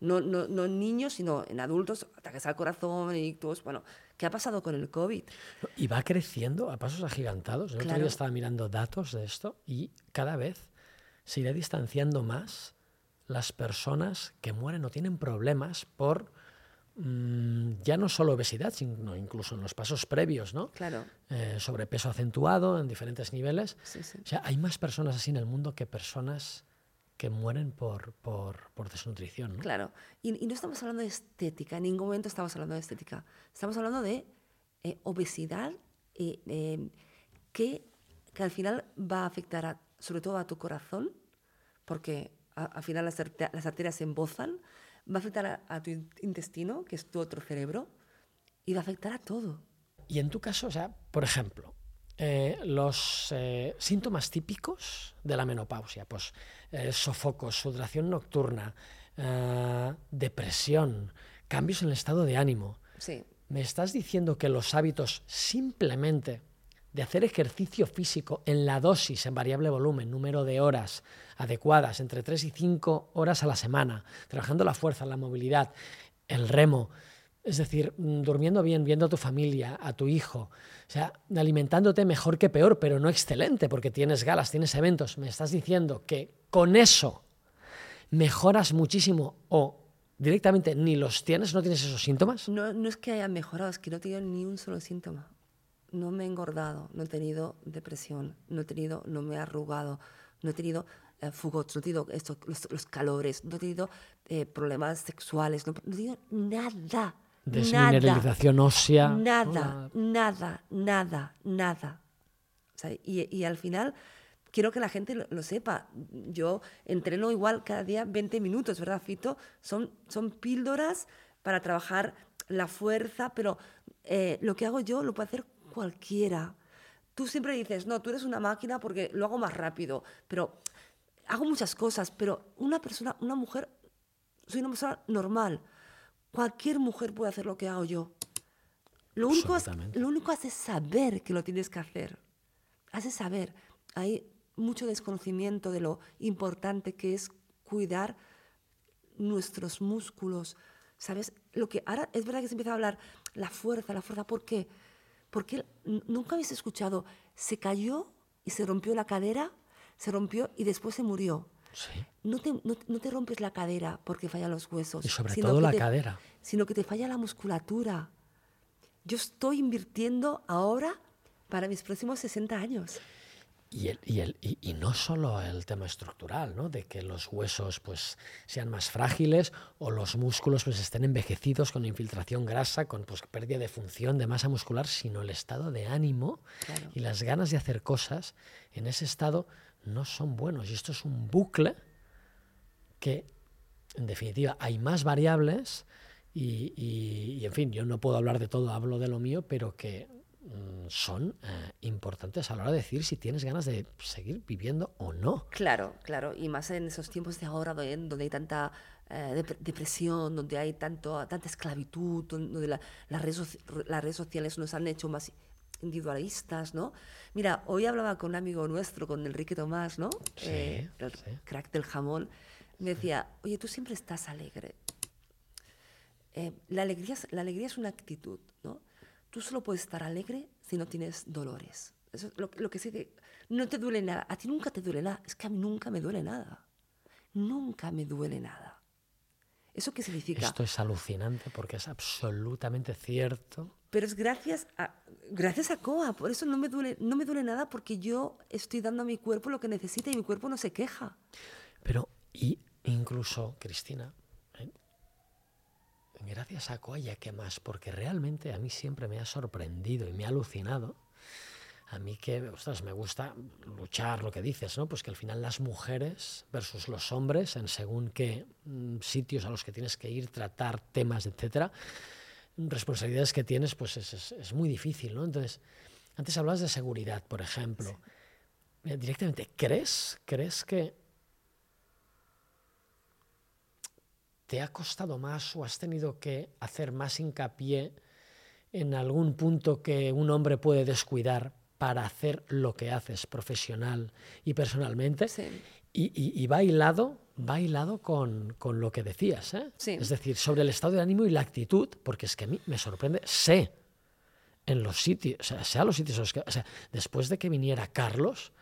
[0.00, 3.64] No, no, no, en niños, sino en adultos, ataques al corazón, ictus.
[3.64, 3.82] Bueno,
[4.18, 5.22] ¿qué ha pasado con el COVID?
[5.78, 7.72] Y va creciendo a pasos agigantados.
[7.72, 10.68] El otro día estaba mirando datos de esto y cada vez
[11.24, 12.75] se irá distanciando más
[13.26, 16.30] las personas que mueren o tienen problemas por
[16.96, 20.70] mm, ya no solo obesidad, sino incluso en los pasos previos, ¿no?
[20.70, 21.04] Claro.
[21.30, 23.76] Eh, sobrepeso acentuado en diferentes niveles.
[24.22, 26.64] O sea, hay más personas así en el mundo que personas
[27.16, 29.56] que mueren por, por, por desnutrición.
[29.56, 29.62] ¿no?
[29.62, 29.90] Claro.
[30.22, 33.24] Y, no estamos hablando de estética, en ningún momento estamos hablando de estética.
[33.52, 34.26] Estamos hablando de
[34.84, 35.72] eh, obesidad
[36.14, 36.90] eh,
[37.52, 37.88] que,
[38.34, 41.10] que al final va a afectar sobre todo a tu corazón,
[41.84, 44.58] porque al final las, arterias se embozan,
[45.08, 45.90] va a afectar a, tu
[46.22, 47.88] intestino, que es tu otro cerebro,
[48.64, 49.62] y va a afectar a todo.
[50.08, 51.74] Y en tu caso, o sea, por ejemplo,
[52.16, 56.32] eh, los eh, síntomas típicos de la menopausia, pues
[56.72, 58.74] eh, sofocos, sudoración nocturna,
[60.10, 61.12] depresión,
[61.48, 62.78] cambios en el estado de ánimo.
[62.98, 63.24] Sí.
[63.48, 66.42] ¿Me estás diciendo que los hábitos simplemente
[66.96, 71.04] de hacer ejercicio físico en la dosis, en variable volumen, número de horas
[71.36, 75.74] adecuadas, entre 3 y 5 horas a la semana, trabajando la fuerza, la movilidad,
[76.26, 76.88] el remo,
[77.44, 82.06] es decir, mm, durmiendo bien, viendo a tu familia, a tu hijo, o sea, alimentándote
[82.06, 85.18] mejor que peor, pero no excelente, porque tienes galas, tienes eventos.
[85.18, 87.24] Me estás diciendo que con eso
[88.08, 89.84] mejoras muchísimo o
[90.16, 92.48] directamente ni los tienes, no tienes esos síntomas.
[92.48, 95.35] No, no es que haya mejorado, es que no tenido ni un solo síntoma
[95.98, 99.98] no me he engordado, no he tenido depresión, no he tenido, no me he arrugado,
[100.42, 100.86] no he tenido
[101.20, 103.90] eh, fugots, no he tenido esto, los, calores, no he tenido
[104.28, 107.14] eh, problemas sexuales, no, he tenido nada.
[107.44, 109.08] Desmineralización ósea.
[109.08, 112.00] Nada, nada, nada, nada.
[113.04, 113.94] y, al final
[114.50, 115.86] quiero que la gente lo, sepa.
[116.10, 119.36] Yo entreno igual cada día 20 minutos, ¿verdad, Fito?
[119.60, 121.08] Son, son píldoras
[121.42, 122.14] para trabajar
[122.48, 123.58] la fuerza, pero
[124.04, 125.44] eh, lo que hago yo lo puedo hacer
[125.76, 126.54] cualquiera.
[127.14, 130.62] Tú siempre dices, no, tú eres una máquina porque lo hago más rápido, pero
[131.28, 133.68] hago muchas cosas, pero una persona, una mujer,
[134.46, 135.60] soy una persona normal.
[136.32, 138.10] Cualquier mujer puede hacer lo que hago yo.
[139.14, 142.18] Lo único, es, lo único hace saber que lo tienes que hacer.
[142.92, 143.54] Hace saber.
[143.94, 147.28] Hay mucho desconocimiento de lo importante que es
[147.64, 148.16] cuidar
[149.18, 150.56] nuestros músculos.
[150.96, 151.34] ¿Sabes?
[151.52, 152.98] Lo que ahora es verdad que se empieza a hablar
[153.34, 154.68] la fuerza, la fuerza, ¿por qué?
[155.36, 158.10] Porque nunca habéis escuchado, se cayó
[158.42, 159.52] y se rompió la cadera,
[159.98, 161.46] se rompió y después se murió.
[162.22, 165.04] No, te, no, te, rompes la cadera porque fallan los huesos.
[165.04, 166.18] Y sobre todo la cadera.
[166.40, 168.08] Sino que te falla la musculatura.
[169.04, 170.98] yo estoy invirtiendo ahora
[171.50, 172.98] para mis próximos 60 años.
[173.76, 176.70] Y, el, y, el, y, no solo el tema estructural, ¿no?
[176.70, 181.84] de que los huesos pues, sean más frágiles o los músculos pues, estén envejecidos con
[181.84, 186.40] infiltración grasa, con pues, pérdida de función, de masa muscular, sino el estado de ánimo
[186.64, 186.90] Claro.
[186.94, 188.34] y las ganas de hacer cosas
[188.72, 189.46] en ese estado
[189.84, 190.70] no son buenos.
[190.70, 191.76] Y esto es un bucle
[192.98, 193.26] que,
[193.96, 195.84] en definitiva, hay más variables
[196.32, 199.76] y, y- en fin, yo no puedo hablar de todo, hablo de lo mío, pero
[199.76, 200.08] que
[200.88, 205.12] son eh, importantes a la hora de decir si tienes ganas de seguir viviendo o
[205.12, 205.46] no.
[205.50, 208.70] Claro, claro, y más en esos tiempos de ahora donde, donde hay tanta
[209.10, 214.16] eh, dep- depresión, donde hay tanto, tanta esclavitud, don- donde la- las, redes, las redes
[214.16, 215.32] sociales nos han hecho más
[215.82, 216.92] individualistas, ¿no?
[217.34, 220.10] Mira, hoy hablaba con un amigo nuestro, con Enrique Tomás, ¿no?
[220.36, 221.38] Sí, Eh, el sí.
[221.44, 222.28] crack del jamón.
[222.78, 224.74] Me decía, oye, tú siempre estás alegre.
[226.68, 228.38] La, alegría, es- la alegría es una actitud.
[229.36, 231.92] Tú solo puedes estar alegre si no tienes dolores.
[232.10, 233.14] Eso es lo, lo que sé que
[233.50, 234.26] no te duele nada.
[234.30, 235.20] A ti nunca te duele nada.
[235.26, 236.64] Es que a mí nunca me duele nada.
[237.34, 238.80] Nunca me duele nada.
[239.74, 240.46] ¿Eso qué significa?
[240.46, 243.76] Esto es alucinante porque es absolutamente cierto.
[243.90, 244.94] Pero es gracias a,
[245.30, 246.14] gracias a Coa.
[246.14, 249.18] Por eso no me, duele, no me duele nada porque yo estoy dando a mi
[249.18, 251.18] cuerpo lo que necesita y mi cuerpo no se queja.
[251.82, 254.14] Pero, y incluso, Cristina.
[256.26, 257.60] Gracias a Coaya, ¿qué más?
[257.60, 260.94] Porque realmente a mí siempre me ha sorprendido y me ha alucinado.
[261.90, 263.34] A mí que, ostras, me gusta
[263.64, 264.88] luchar, lo que dices, ¿no?
[264.88, 269.50] Pues que al final las mujeres versus los hombres, en según qué mm, sitios a
[269.50, 271.70] los que tienes que ir, tratar temas, etcétera,
[272.56, 275.24] responsabilidades que tienes, pues es, es- es muy difícil, ¿no?
[275.24, 275.60] Entonces,
[276.16, 278.00] antes hablabas de seguridad, por ejemplo.
[278.82, 280.94] Mira, directamente, ¿crees, ¿crees que
[284.46, 287.92] te ha costado más o has tenido que hacer más hincapié
[288.72, 294.12] en algún punto que un hombre puede descuidar para hacer lo que haces profesional
[294.44, 295.28] y personalmente?
[295.28, 295.62] Sí.
[295.92, 299.70] Y, y- va hilado con, con lo que decías, ¿eh?
[299.76, 299.92] Sí.
[299.92, 302.60] Es decir, sobre el estado de ánimo y la actitud, porque es que a mí
[302.66, 303.72] me sorprende, sé
[304.66, 308.52] en los sitios, o sea, sea los sitios o sea, después de que viniera Carlos,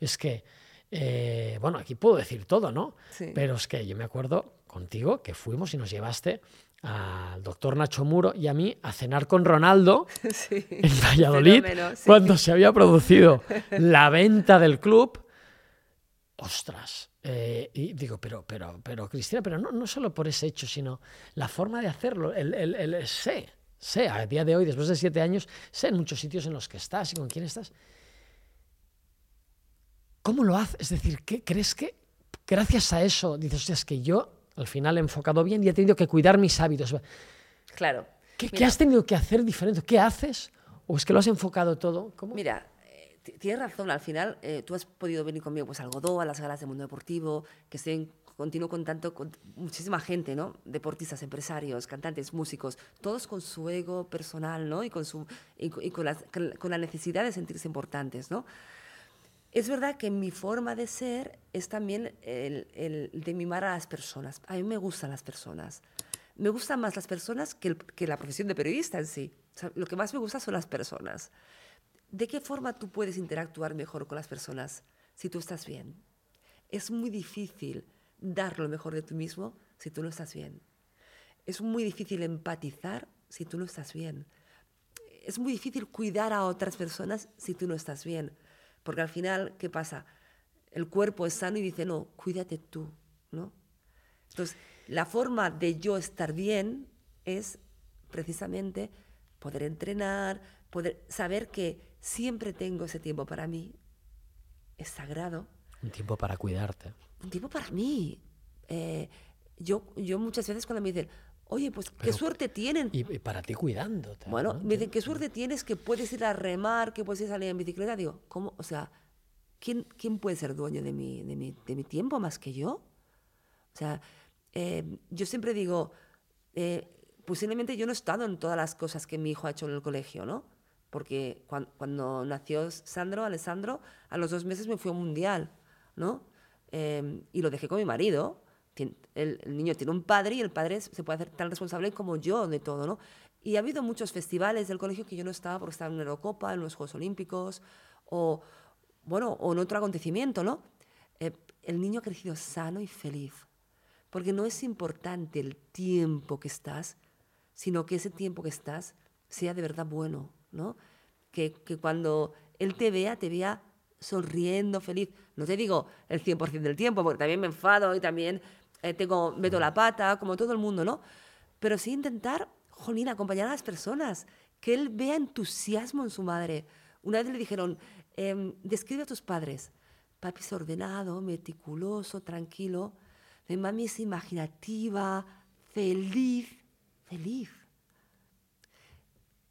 [0.00, 0.42] es que,
[0.90, 2.96] eh, bueno, aquí puedo decir todo, ¿no?
[3.10, 3.30] Sí.
[3.34, 6.40] Pero es que yo me acuerdo contigo que fuimos y nos llevaste
[6.82, 10.64] al doctor Nacho Muro y a mí a cenar con Ronaldo sí.
[10.70, 12.02] en Valladolid Fenómeno, sí.
[12.06, 15.26] cuando se había producido la venta del club.
[16.36, 17.10] Ostras.
[17.22, 21.00] eh, y digo, pero, pero, pero, Cristina, pero no, no solo por ese hecho, sino
[21.34, 22.32] la forma de hacerlo.
[22.32, 23.46] El, el- el- sé,
[23.78, 26.66] sé, a día de hoy, después de siete años, sé en muchos sitios en los
[26.66, 27.72] que estás y con quién estás.
[30.22, 30.76] ¿Cómo lo haces?
[30.80, 31.94] Es decir, ¿qué crees que
[32.46, 35.72] gracias a eso dices, "Hostia, es que yo al final he enfocado bien y he
[35.72, 36.94] tenido que cuidar mis hábitos?
[37.74, 38.06] Claro.
[38.36, 39.82] ¿Qué, has tenido que hacer diferente?
[39.82, 40.50] ¿Qué haces?
[40.86, 42.12] ¿O es que lo has enfocado todo?
[42.16, 42.34] ¿Cómo?
[42.34, 45.90] Mira, eh, ti- tienes razón, al final eh, tú has podido venir conmigo pues, al
[45.90, 50.34] Godó, a las galas del mundo deportivo, que estoy en continuo contacto con muchísima gente,
[50.34, 50.56] ¿no?
[50.64, 54.82] Deportistas, empresarios, cantantes, músicos, todos con su ego personal, ¿no?
[54.82, 55.26] Y con, su,
[55.58, 56.24] y, co- y con, las-
[56.58, 58.46] con la necesidad de sentirse importantes, ¿no?
[59.52, 64.40] Es verdad que mi forma de ser es también el, de mimar a las personas.
[64.46, 65.82] A mí me gustan las personas.
[66.36, 69.34] Me gustan más las personas que, la profesión de periodista en sí.
[69.74, 71.32] Lo que más me gusta son las personas.
[72.10, 74.84] ¿De qué forma tú puedes interactuar mejor con las personas
[75.16, 76.00] si tú estás bien?
[76.68, 77.84] Es muy difícil
[78.18, 80.62] dar lo mejor de tú mismo si tú no estás bien.
[81.44, 84.26] Es muy difícil empatizar si tú no estás bien.
[85.24, 88.32] Es muy difícil cuidar a otras personas si tú no estás bien.
[88.82, 90.06] Porque al final, ¿qué pasa?
[90.70, 92.90] El cuerpo es sano y dice, no, cuídate tú,
[93.30, 93.52] ¿no?
[94.30, 96.88] Entonces, la forma de yo estar bien
[97.24, 97.58] es
[98.10, 98.90] precisamente
[99.38, 100.40] poder entrenar,
[100.70, 103.74] poder saber que siempre tengo ese tiempo para mí.
[104.78, 105.46] Es sagrado.
[105.82, 106.94] Un tiempo para cuidarte.
[107.22, 108.20] Un tiempo para mí.
[108.68, 109.08] Eh,
[109.58, 111.08] yo, yo muchas veces cuando me dicen,
[111.50, 112.88] oye, pues qué Pero- suerte tienen.
[112.92, 114.28] Y, y para ti cuidándote.
[114.30, 114.60] Bueno, ¿no?
[114.60, 117.48] me dicen, ¿qué suerte tienes que puedes ir a remar, que puedes ir a salir
[117.50, 117.94] en bicicleta?
[117.96, 118.54] Digo, ¿cómo?
[118.56, 118.90] O sea,
[119.58, 122.70] ¿quién, quién puede ser dueño de mi, de, mi, de mi tiempo más que yo?
[122.72, 124.00] O sea,
[124.52, 125.92] eh, yo siempre digo,
[126.54, 126.88] eh,
[127.24, 129.74] posiblemente yo no he estado en todas las cosas que mi hijo ha hecho en
[129.74, 130.44] el colegio, ¿no?
[130.90, 135.52] Porque cuan- cuando, nació Sandro, Alessandro, a los dos meses me fui a un mundial,
[135.94, 136.24] ¿no?
[136.72, 138.42] Eh, y lo dejé con mi marido.
[138.82, 142.16] El, el niño tiene un padre y el padre se puede hacer tan responsable como
[142.16, 142.98] yo de todo, ¿no?
[143.42, 146.02] Y ha habido muchos festivales del colegio que yo no estaba porque estaba en la
[146.02, 147.62] Eurocopa, en los Juegos Olímpicos,
[148.04, 148.42] o,
[149.04, 150.62] bueno, o en otro acontecimiento, ¿no?
[151.20, 153.32] Eh, el niño ha crecido sano y feliz.
[154.10, 156.98] Porque no es importante el tiempo que estás,
[157.54, 158.94] sino que ese tiempo que estás
[159.28, 160.76] sea de verdad bueno, ¿no?
[161.30, 163.62] Que, que cuando él te vea, te vea
[164.00, 165.10] sonriendo, feliz.
[165.36, 168.42] No te digo el 100% del tiempo, porque también me enfado y también
[168.82, 171.00] eh, tengo, meto la pata, como todo el mundo, ¿no?
[171.58, 174.26] Pero sí intentar, jolín, acompañar a las personas,
[174.60, 176.66] que él vea entusiasmo en su madre.
[177.02, 177.78] Una vez le dijeron,
[178.16, 179.72] em, describe a tus padres.
[180.20, 182.92] Papi es ordenado, meticuloso, tranquilo.
[183.48, 185.24] Mi mami es imaginativa,
[185.72, 186.48] feliz,
[187.04, 187.50] feliz.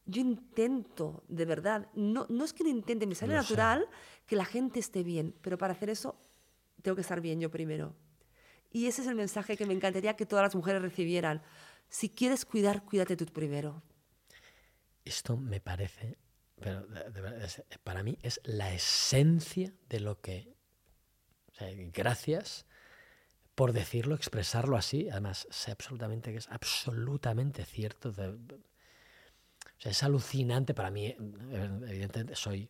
[0.06, 3.38] Yo intento, de verdad, no, no es que lo intente, me sale sé.
[3.38, 3.88] natural
[4.26, 6.16] que la gente esté bien, pero para hacer eso
[6.82, 7.96] tengo que estar bien yo primero.
[8.72, 11.42] Y ese es el mensaje que me encantaría que todas las mujeres recibieran.
[11.90, 13.84] Si quieres cuidar, cuídate tú primero.
[15.04, 16.18] Esto me parece,
[16.60, 17.50] pero de-
[17.84, 20.56] para mí es la esencia de lo que...
[21.94, 22.66] gracias
[23.56, 25.10] por decirlo, expresarlo así.
[25.10, 28.10] Además, sé absolutamente que es absolutamente cierto.
[28.10, 31.08] o sea, es alucinante para mí.
[31.08, 31.16] eh,
[31.88, 32.70] Evidentemente, soy,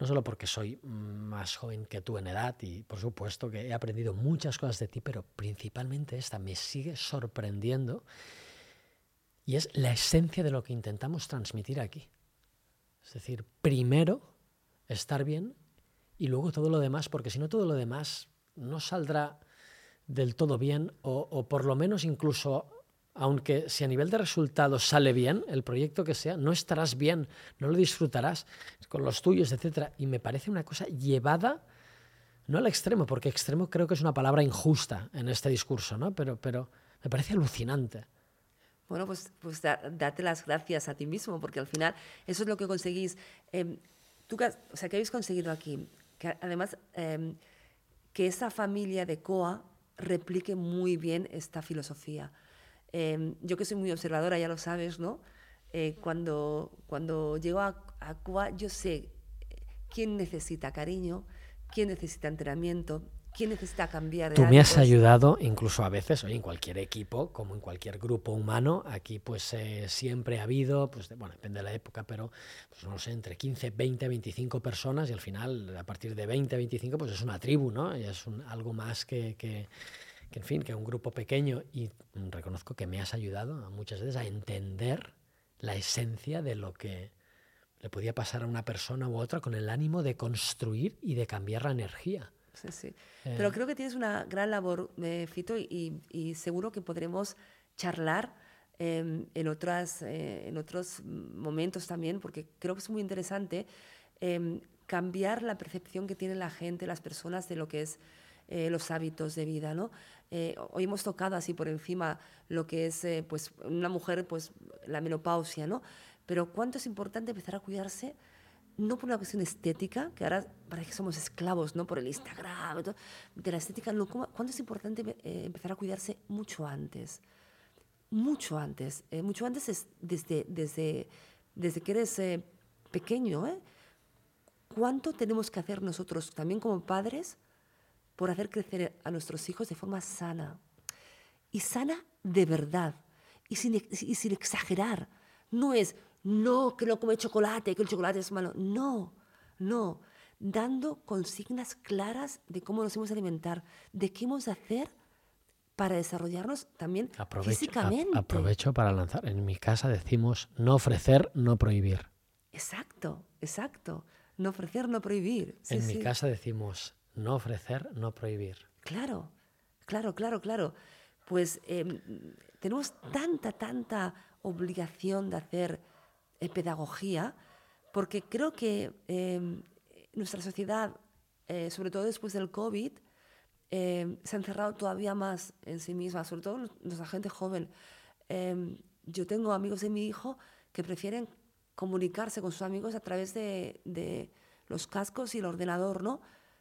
[0.00, 3.74] no solo porque soy más joven que tú en edad y por supuesto que he
[3.74, 8.02] aprendido muchas cosas de ti, pero principalmente esta me sigue sorprendiendo
[9.44, 12.08] y es la esencia de lo que intentamos transmitir aquí.
[13.04, 14.22] Es decir, primero
[14.88, 15.54] estar bien
[16.16, 19.38] y luego todo lo demás, porque si no todo lo demás no saldrá
[20.06, 22.70] del todo bien o, o por lo menos incluso,
[23.14, 27.28] aunque si a nivel de resultados sale bien, el proyecto que sea, no estarás bien,
[27.58, 28.46] no lo disfrutarás
[28.88, 29.92] con los tuyos, etc.
[29.98, 31.64] Y me parece una cosa llevada,
[32.46, 36.12] no al extremo, porque extremo creo que es una palabra injusta en este discurso, ¿no?
[36.14, 36.70] pero, pero
[37.02, 38.06] me parece alucinante.
[38.88, 41.94] Bueno, pues, pues da- date las gracias a ti mismo, porque al final
[42.26, 43.16] eso es lo que conseguís.
[43.52, 43.78] Em,
[44.26, 45.86] tú, o sea, ¿qué habéis conseguido aquí?
[46.40, 47.36] Además, em,
[48.12, 49.62] que esa familia de COA
[49.96, 52.32] replique muy bien esta filosofía.
[52.92, 55.20] Em, yo que soy muy observadora, ya lo sabes, ¿no?
[55.72, 59.10] Eh, cuando, cuando llego a, a COA, yo sé
[59.88, 61.24] quién necesita cariño,
[61.72, 66.34] quién necesita entrenamiento, quién necesita cambiar de Tú me has ayudado, incluso a veces, oye,
[66.34, 71.08] en cualquier equipo, como en cualquier grupo humano, aquí pues eh, siempre ha habido, pues
[71.08, 72.32] de- bueno, depende de la época, pero
[72.70, 76.56] pues no sé, entre 15, 20, 25 personas y al final, a partir de 20,
[76.56, 77.96] 25, pues es una tribu, ¿no?
[77.96, 79.68] Y es un- algo más que, que,
[80.30, 84.00] que, en fin, que un grupo pequeño y reconozco que me has ayudado a muchas
[84.00, 85.14] veces a entender
[85.58, 87.12] la esencia de lo que
[87.80, 91.26] le podía pasar a una persona u otra con el ánimo de construir y de
[91.26, 92.32] cambiar la energía.
[92.54, 92.94] Sí, sí.
[93.24, 97.36] Pero creo que tienes una gran labor, eh, Fito, y, y seguro que podremos
[97.76, 98.34] charlar
[98.78, 103.66] em, en, otras, eh, en otros momentos también, porque creo que es muy interesante
[104.20, 107.98] em, cambiar la percepción que tiene la gente, las personas, de lo que es
[108.50, 109.90] eh, los hábitos de vida, ¿no?
[110.30, 114.52] Eh, hoy hemos tocado así por encima lo que es, eh, pues, una mujer, pues,
[114.86, 115.82] la menopausia, ¿no?
[116.26, 118.14] Pero cuánto es importante empezar a cuidarse
[118.76, 121.86] no por una cuestión estética, que ahora parece que somos esclavos, ¿no?
[121.86, 122.94] Por el Instagram, todo,
[123.34, 127.20] de la estética, no, ¿cómo- ¿cuándo es importante eh, empezar a cuidarse mucho antes?
[128.10, 129.04] Mucho antes.
[129.10, 131.08] eh, mucho antes es desde, desde,
[131.54, 132.20] desde que eres
[132.90, 133.60] pequeño, ¿eh?
[134.74, 137.36] ¿Cuánto tenemos que hacer nosotros también como padres
[138.20, 140.60] por hacer crecer a nuestros hijos de forma sana?
[141.50, 142.94] Y sana de verdad,
[143.48, 145.08] y sin, y sin exagerar.
[145.50, 148.52] No es, no, que no come chocolate, que el chocolate es malo.
[148.54, 149.14] No,
[149.58, 150.02] no.
[150.38, 154.90] Dando consignas claras de cómo nos hemos de alimentar, de qué hemos de hacer
[155.74, 158.18] para desarrollarnos también Aprovecho, ap- físicamente.
[158.18, 159.26] aprovecho para lanzar.
[159.26, 162.10] En mi casa decimos no ofrecer, no prohibir.
[162.52, 164.04] Exacto, exacto.
[164.36, 165.58] No ofrecer, no prohibir.
[165.62, 165.98] Sí, en mi sí.
[166.00, 168.56] casa decimos no ofrecer, no prohibir.
[168.80, 169.30] Claro,
[169.86, 170.74] claro, claro, claro.
[171.26, 172.00] Pues em,
[172.58, 175.80] tenemos tanta, tanta obligación de hacer
[176.40, 177.34] eh, pedagogía,
[177.92, 179.62] porque creo que em,
[180.14, 180.96] nuestra sociedad,
[181.48, 182.92] eh, sobre todo después del COVID,
[183.70, 187.68] em, se ha encerrado todavía más en sí misma, sobre todo nuestra gente joven.
[189.06, 190.38] Yo tengo amigos de mi hijo
[190.72, 191.28] que prefieren
[191.74, 194.32] comunicarse con sus amigos a través de, de
[194.68, 196.20] los cascos y el ordenador, ¿no?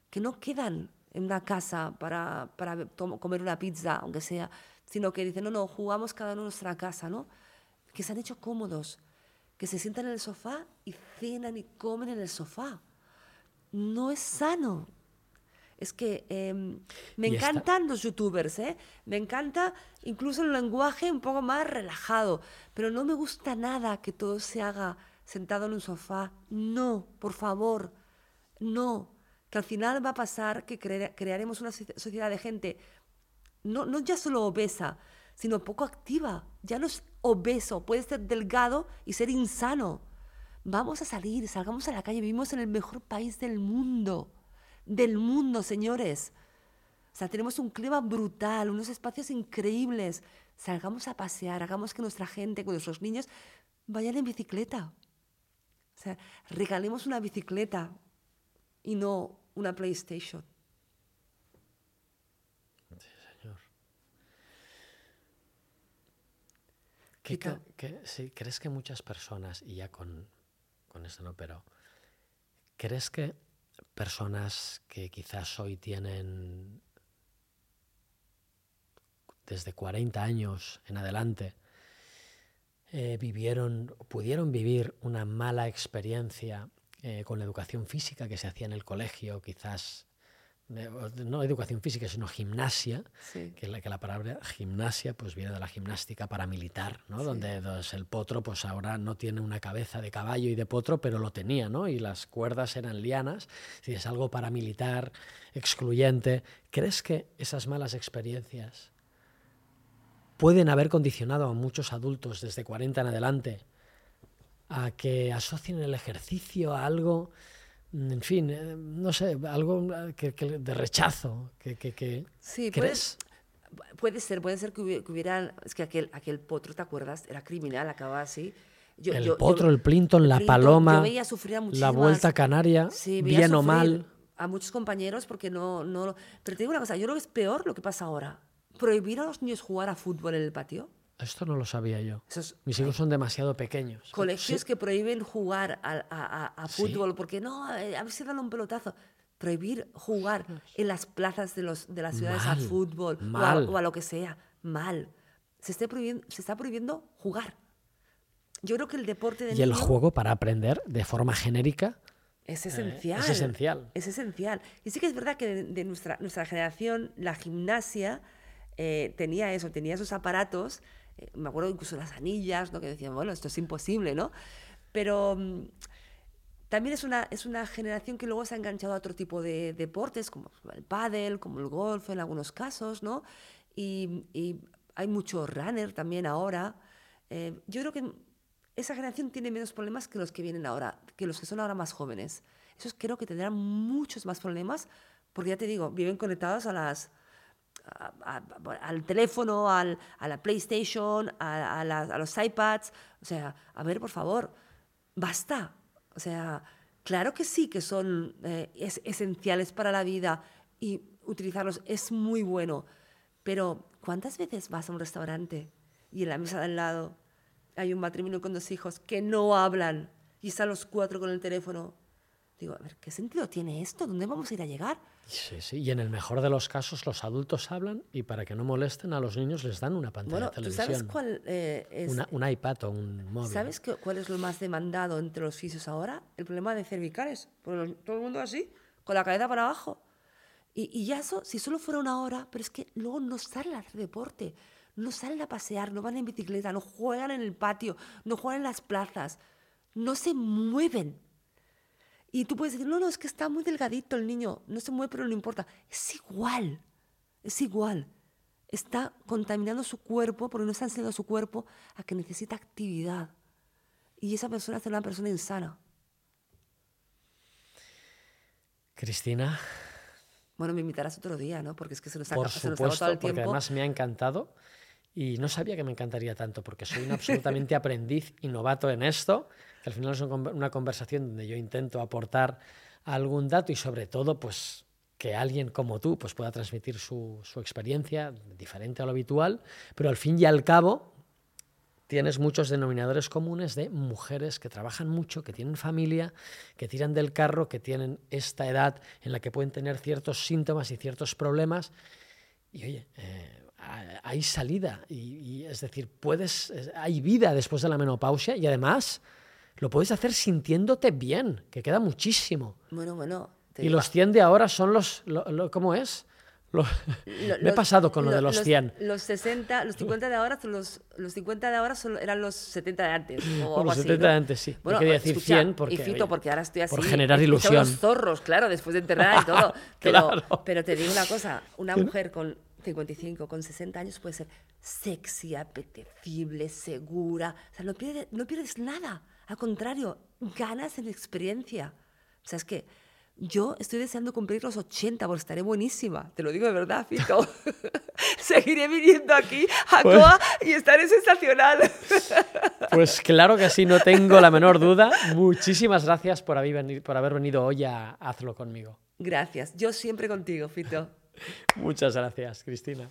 [0.09, 2.85] Que no quedan en una casa para, para
[3.19, 4.49] comer una pizza, aunque sea,
[4.85, 7.27] sino que dicen, no, no, jugamos cada uno en nuestra casa, ¿no?
[7.93, 8.99] Que se han hecho cómodos,
[9.57, 12.81] que se sientan en el sofá y cenan y comen en el sofá.
[13.71, 14.87] No es sano.
[15.77, 16.79] Es que em,
[17.17, 18.75] me Y esta- encantan los youtubers, ¿eh?
[19.05, 22.41] Me encanta incluso el lenguaje un poco más relajado,
[22.73, 26.31] pero no me gusta nada que todo se haga sentado en un sofá.
[26.49, 27.93] No, por favor,
[28.59, 29.15] no.
[29.49, 32.77] Que al final va a pasar que crea- crearemos una socie- sociedad de gente
[33.63, 34.97] no, no ya solo obesa,
[35.35, 36.45] sino poco activa.
[36.63, 40.01] Ya no es obeso, puedes ser delgado y ser insano.
[40.63, 44.31] Vamos a salir, salgamos a la calle, vivimos en el mejor país del mundo,
[44.85, 46.31] del mundo, señores.
[47.11, 50.23] O sea, tenemos un clima brutal, unos espacios increíbles.
[50.55, 53.27] Salgamos a pasear, hagamos que nuestra gente, que nuestros niños
[53.87, 54.93] vayan en bicicleta.
[55.97, 56.17] O sea,
[56.49, 57.91] regalemos una bicicleta
[58.89, 60.43] y no una PlayStation.
[62.97, 63.07] Sí,
[63.39, 63.57] señor.
[67.21, 67.53] ¿Qué Quito.
[67.53, 70.27] ca- qué- sí, ¿Crees que muchas personas, y ya con,
[70.87, 71.63] con esto no, pero
[72.77, 73.35] ¿crees que
[73.93, 76.81] personas que quizás hoy tienen
[79.45, 81.53] desde 40 años en adelante,
[82.91, 86.69] eh, vivieron, pudieron vivir una mala experiencia
[87.01, 90.05] eh, con la educación física que se hacía en el colegio, quizás,
[90.75, 90.89] eh,
[91.25, 93.53] no educación física, sino gimnasia, Sí.
[93.55, 97.19] que la, que la palabra gimnasia pues viene de la gimnástica paramilitar, ¿no?
[97.19, 97.25] Sí.
[97.25, 100.99] Donde pues, el potro pues ahora no tiene una cabeza de caballo y de potro,
[100.99, 101.87] pero lo tenía, ¿no?
[101.87, 103.47] Y las cuerdas eran lianas,
[103.77, 105.11] decir, es algo paramilitar,
[105.53, 106.43] excluyente.
[106.69, 108.91] ¿Crees que esas malas experiencias
[110.37, 113.59] pueden haber condicionado a muchos adultos desde 40 en adelante
[114.69, 117.31] a que asocien el ejercicio a algo,
[117.91, 122.25] mm, en fin, eh, no sé, algo eh, que, que- de rechazo, que, que- que-
[122.39, 123.17] Sí, puede- ¿crees?
[123.97, 125.53] Puede ser, puede ser que hubi- que hubieran.
[125.63, 127.25] Es que aquel, aquel potro, ¿te acuerdas?
[127.29, 128.53] Era criminal, acababa así.
[128.97, 131.23] Yo- el yo- yo- potro, el Plinton, la Clinton, paloma, yo veía
[131.73, 134.05] la vuelta canaria, Sí, bien o mal.
[134.37, 136.15] A muchos compañeros porque no, no.
[136.43, 138.39] Pero te digo una cosa, yo creo que es peor lo que pasa ahora.
[138.77, 140.89] Prohibir a los niños jugar a fútbol en el patio.
[141.19, 142.23] Esto no lo sabía yo.
[142.65, 144.11] Mis hijos son demasiado pequeños.
[144.11, 146.81] colegios Sí, que prohíben jugar a, a- a- a Sí.
[146.83, 148.95] fútbol porque no, eh, a ver si dan un pelotazo.
[149.37, 150.45] Prohibir jugar
[150.75, 153.69] en las plazas de, los, de las ciudades Mal, a fútbol o a, mal.
[153.69, 154.37] o a lo que sea.
[154.61, 155.09] Mal.
[155.59, 157.55] Se, esté prohibiendo, se está prohibiendo jugar.
[158.61, 161.99] Yo creo que el deporte de Y el niño juego para aprender de forma genérica.
[162.45, 163.19] es esencial.
[163.21, 163.89] es esencial.
[163.93, 164.61] Es esencial.
[164.83, 168.21] Y sí que es verdad que de, de nuestra, nuestra generación, la gimnasia
[168.77, 170.81] eh, tenía eso, tenía esos aparatos.
[171.33, 172.79] Me acuerdo incluso las anillas, ¿no?
[172.79, 174.31] que decían, bueno, esto es imposible, ¿no?
[174.91, 175.63] Pero mm,
[176.69, 179.73] también es una, es una generación que luego se ha enganchado a otro tipo de
[179.73, 183.23] deportes, como el pádel, como el golf en algunos casos, ¿no?
[183.75, 184.59] Y, y
[184.95, 186.75] hay mucho runner también ahora.
[187.29, 188.11] Eh, yo creo que
[188.75, 191.73] esa generación tiene menos problemas que los que vienen ahora, que los que son ahora
[191.73, 192.43] más jóvenes.
[192.77, 194.87] Esos creo que tendrán muchos más problemas,
[195.33, 197.11] porque ya te digo, viven conectados a las,
[198.81, 202.91] al teléfono, al, a la PlayStation, a, a los iPads.
[203.21, 204.53] O sea, a ver, por favor,
[205.15, 205.75] basta.
[206.15, 206.63] O sea,
[207.03, 210.43] claro que sí que son eh, es- esenciales para la vida
[210.79, 212.85] y utilizarlos es muy bueno.
[213.43, 215.71] Pero, ¿cuántas veces vas a un restaurante
[216.11, 217.17] y en la mesa de al lado
[217.75, 220.09] hay un matrimonio con dos hijos que no hablan
[220.41, 221.93] y están los cuatro con el teléfono?
[222.59, 224.05] Digo, a ver, ¿qué sentido tiene esto?
[224.05, 224.99] ¿Dónde vamos a ir a llegar?
[225.25, 225.77] Sí, sí.
[225.77, 229.13] Y en el mejor de los casos, los adultos hablan y para que no molesten
[229.13, 230.85] a los niños les dan una pantalla Bueno, de ¿tú televisión.
[230.87, 232.11] sabes cuál eh, es?
[232.11, 233.49] Una- un iPad o un móvil.
[233.51, 236.21] ¿Sabes qué- cuál es lo más demandado entre los fisios ahora?
[236.35, 237.47] El problema de cervicales.
[237.61, 238.69] Pues todo el mundo así,
[239.05, 240.01] con la cabeza para abajo.
[240.73, 243.75] Y, y ya eso, si solo fuera una hora, pero es que luego no salen
[243.75, 244.53] a hacer deporte,
[244.97, 247.95] no salen a pasear, no van en bicicleta, no juegan en el patio,
[248.25, 249.39] no juegan en las plazas,
[249.93, 251.17] no se mueven.
[252.31, 254.91] Y tú puedes decir, no, no, es que está muy delgadito el niño, no se
[254.91, 255.65] mueve, pero no importa.
[255.89, 256.81] Es igual,
[257.43, 258.07] es igual.
[258.67, 261.65] Está contaminando su cuerpo porque no está enseñando a su cuerpo
[261.95, 263.31] a que necesita actividad.
[264.21, 265.79] Y esa persona es una persona insana.
[268.93, 269.59] Cristina,
[270.57, 271.73] Bueno, me invitarás otro día, ¿no?
[271.75, 273.49] Porque es que se nos, ha, por supuesto, el porque tiempo.
[273.49, 274.53] además me ha encantado
[275.13, 279.03] y no sabía que me encantaría tanto porque soy un absolutamente aprendiz y novato en
[279.03, 279.49] esto,
[279.83, 282.59] que al final es una conversación donde yo intento aportar
[283.05, 284.85] algún dato y sobre todo pues
[285.17, 289.61] que alguien como tú pues pueda transmitir su, su experiencia diferente a lo habitual,
[289.95, 291.13] pero al fin y al cabo
[292.09, 296.33] tienes muchos denominadores comunes de mujeres que trabajan mucho, que tienen familia,
[296.75, 300.89] que tiran del carro, que tienen esta edad en la que pueden tener ciertos síntomas
[300.89, 301.91] y ciertos problemas.
[302.71, 303.68] Y oye, eh,
[304.23, 308.65] hay salida, y, y es decir, puedes, es- hay vida después de la menopausia y
[308.67, 309.21] además
[309.77, 312.75] lo puedes hacer sintiéndote bien, que queda muchísimo.
[312.91, 313.49] Bueno, bueno.
[313.77, 316.25] Y digo, los 100 de ahora son los, lo- lo- ¿cómo es?
[316.71, 316.85] Lo-
[317.63, 318.93] me he pasado con lo, de los 100.
[318.99, 322.53] Los 60, los 50 de ahora son los, los 50 de ahora son- eran los
[322.53, 323.43] 70 de antes.
[323.65, 324.29] O los así, 70 ¿no?
[324.31, 324.77] de antes, sí.
[324.83, 326.95] Bueno, quería decir escucha, 100 porque, Y Fito, porque ahora estoy así.
[326.95, 327.73] por generar ilusión.
[327.73, 329.73] los zorros, claro, después de enterrar y todo.
[329.99, 330.61] Pero, Claro.
[330.63, 334.47] pero te digo una cosa: una mujer con 55, con 60 años puedes ser
[334.79, 337.55] sexy, apetecible, segura.
[337.71, 339.23] O sea, no pierdes, no pierdes nada.
[339.47, 340.17] Al contrario,
[340.57, 341.93] ganas en experiencia.
[342.45, 342.85] O sea, es que
[343.41, 346.31] yo estoy deseando cumplir los 80 porque estaré buenísima.
[346.35, 347.47] Te lo digo de verdad, Fito.
[348.37, 351.79] Seguiré viniendo aquí a Pues- Coa y estaré sensacional.
[352.91, 355.11] Pues claro que sí, no tengo la menor duda.
[355.35, 358.97] Muchísimas gracias por haber venido, por haber venido hoy a Hazlo conmigo.
[359.19, 359.75] Gracias.
[359.75, 361.07] Yo siempre contigo, Fito.
[361.75, 363.09] Muchas gracias, Cristina.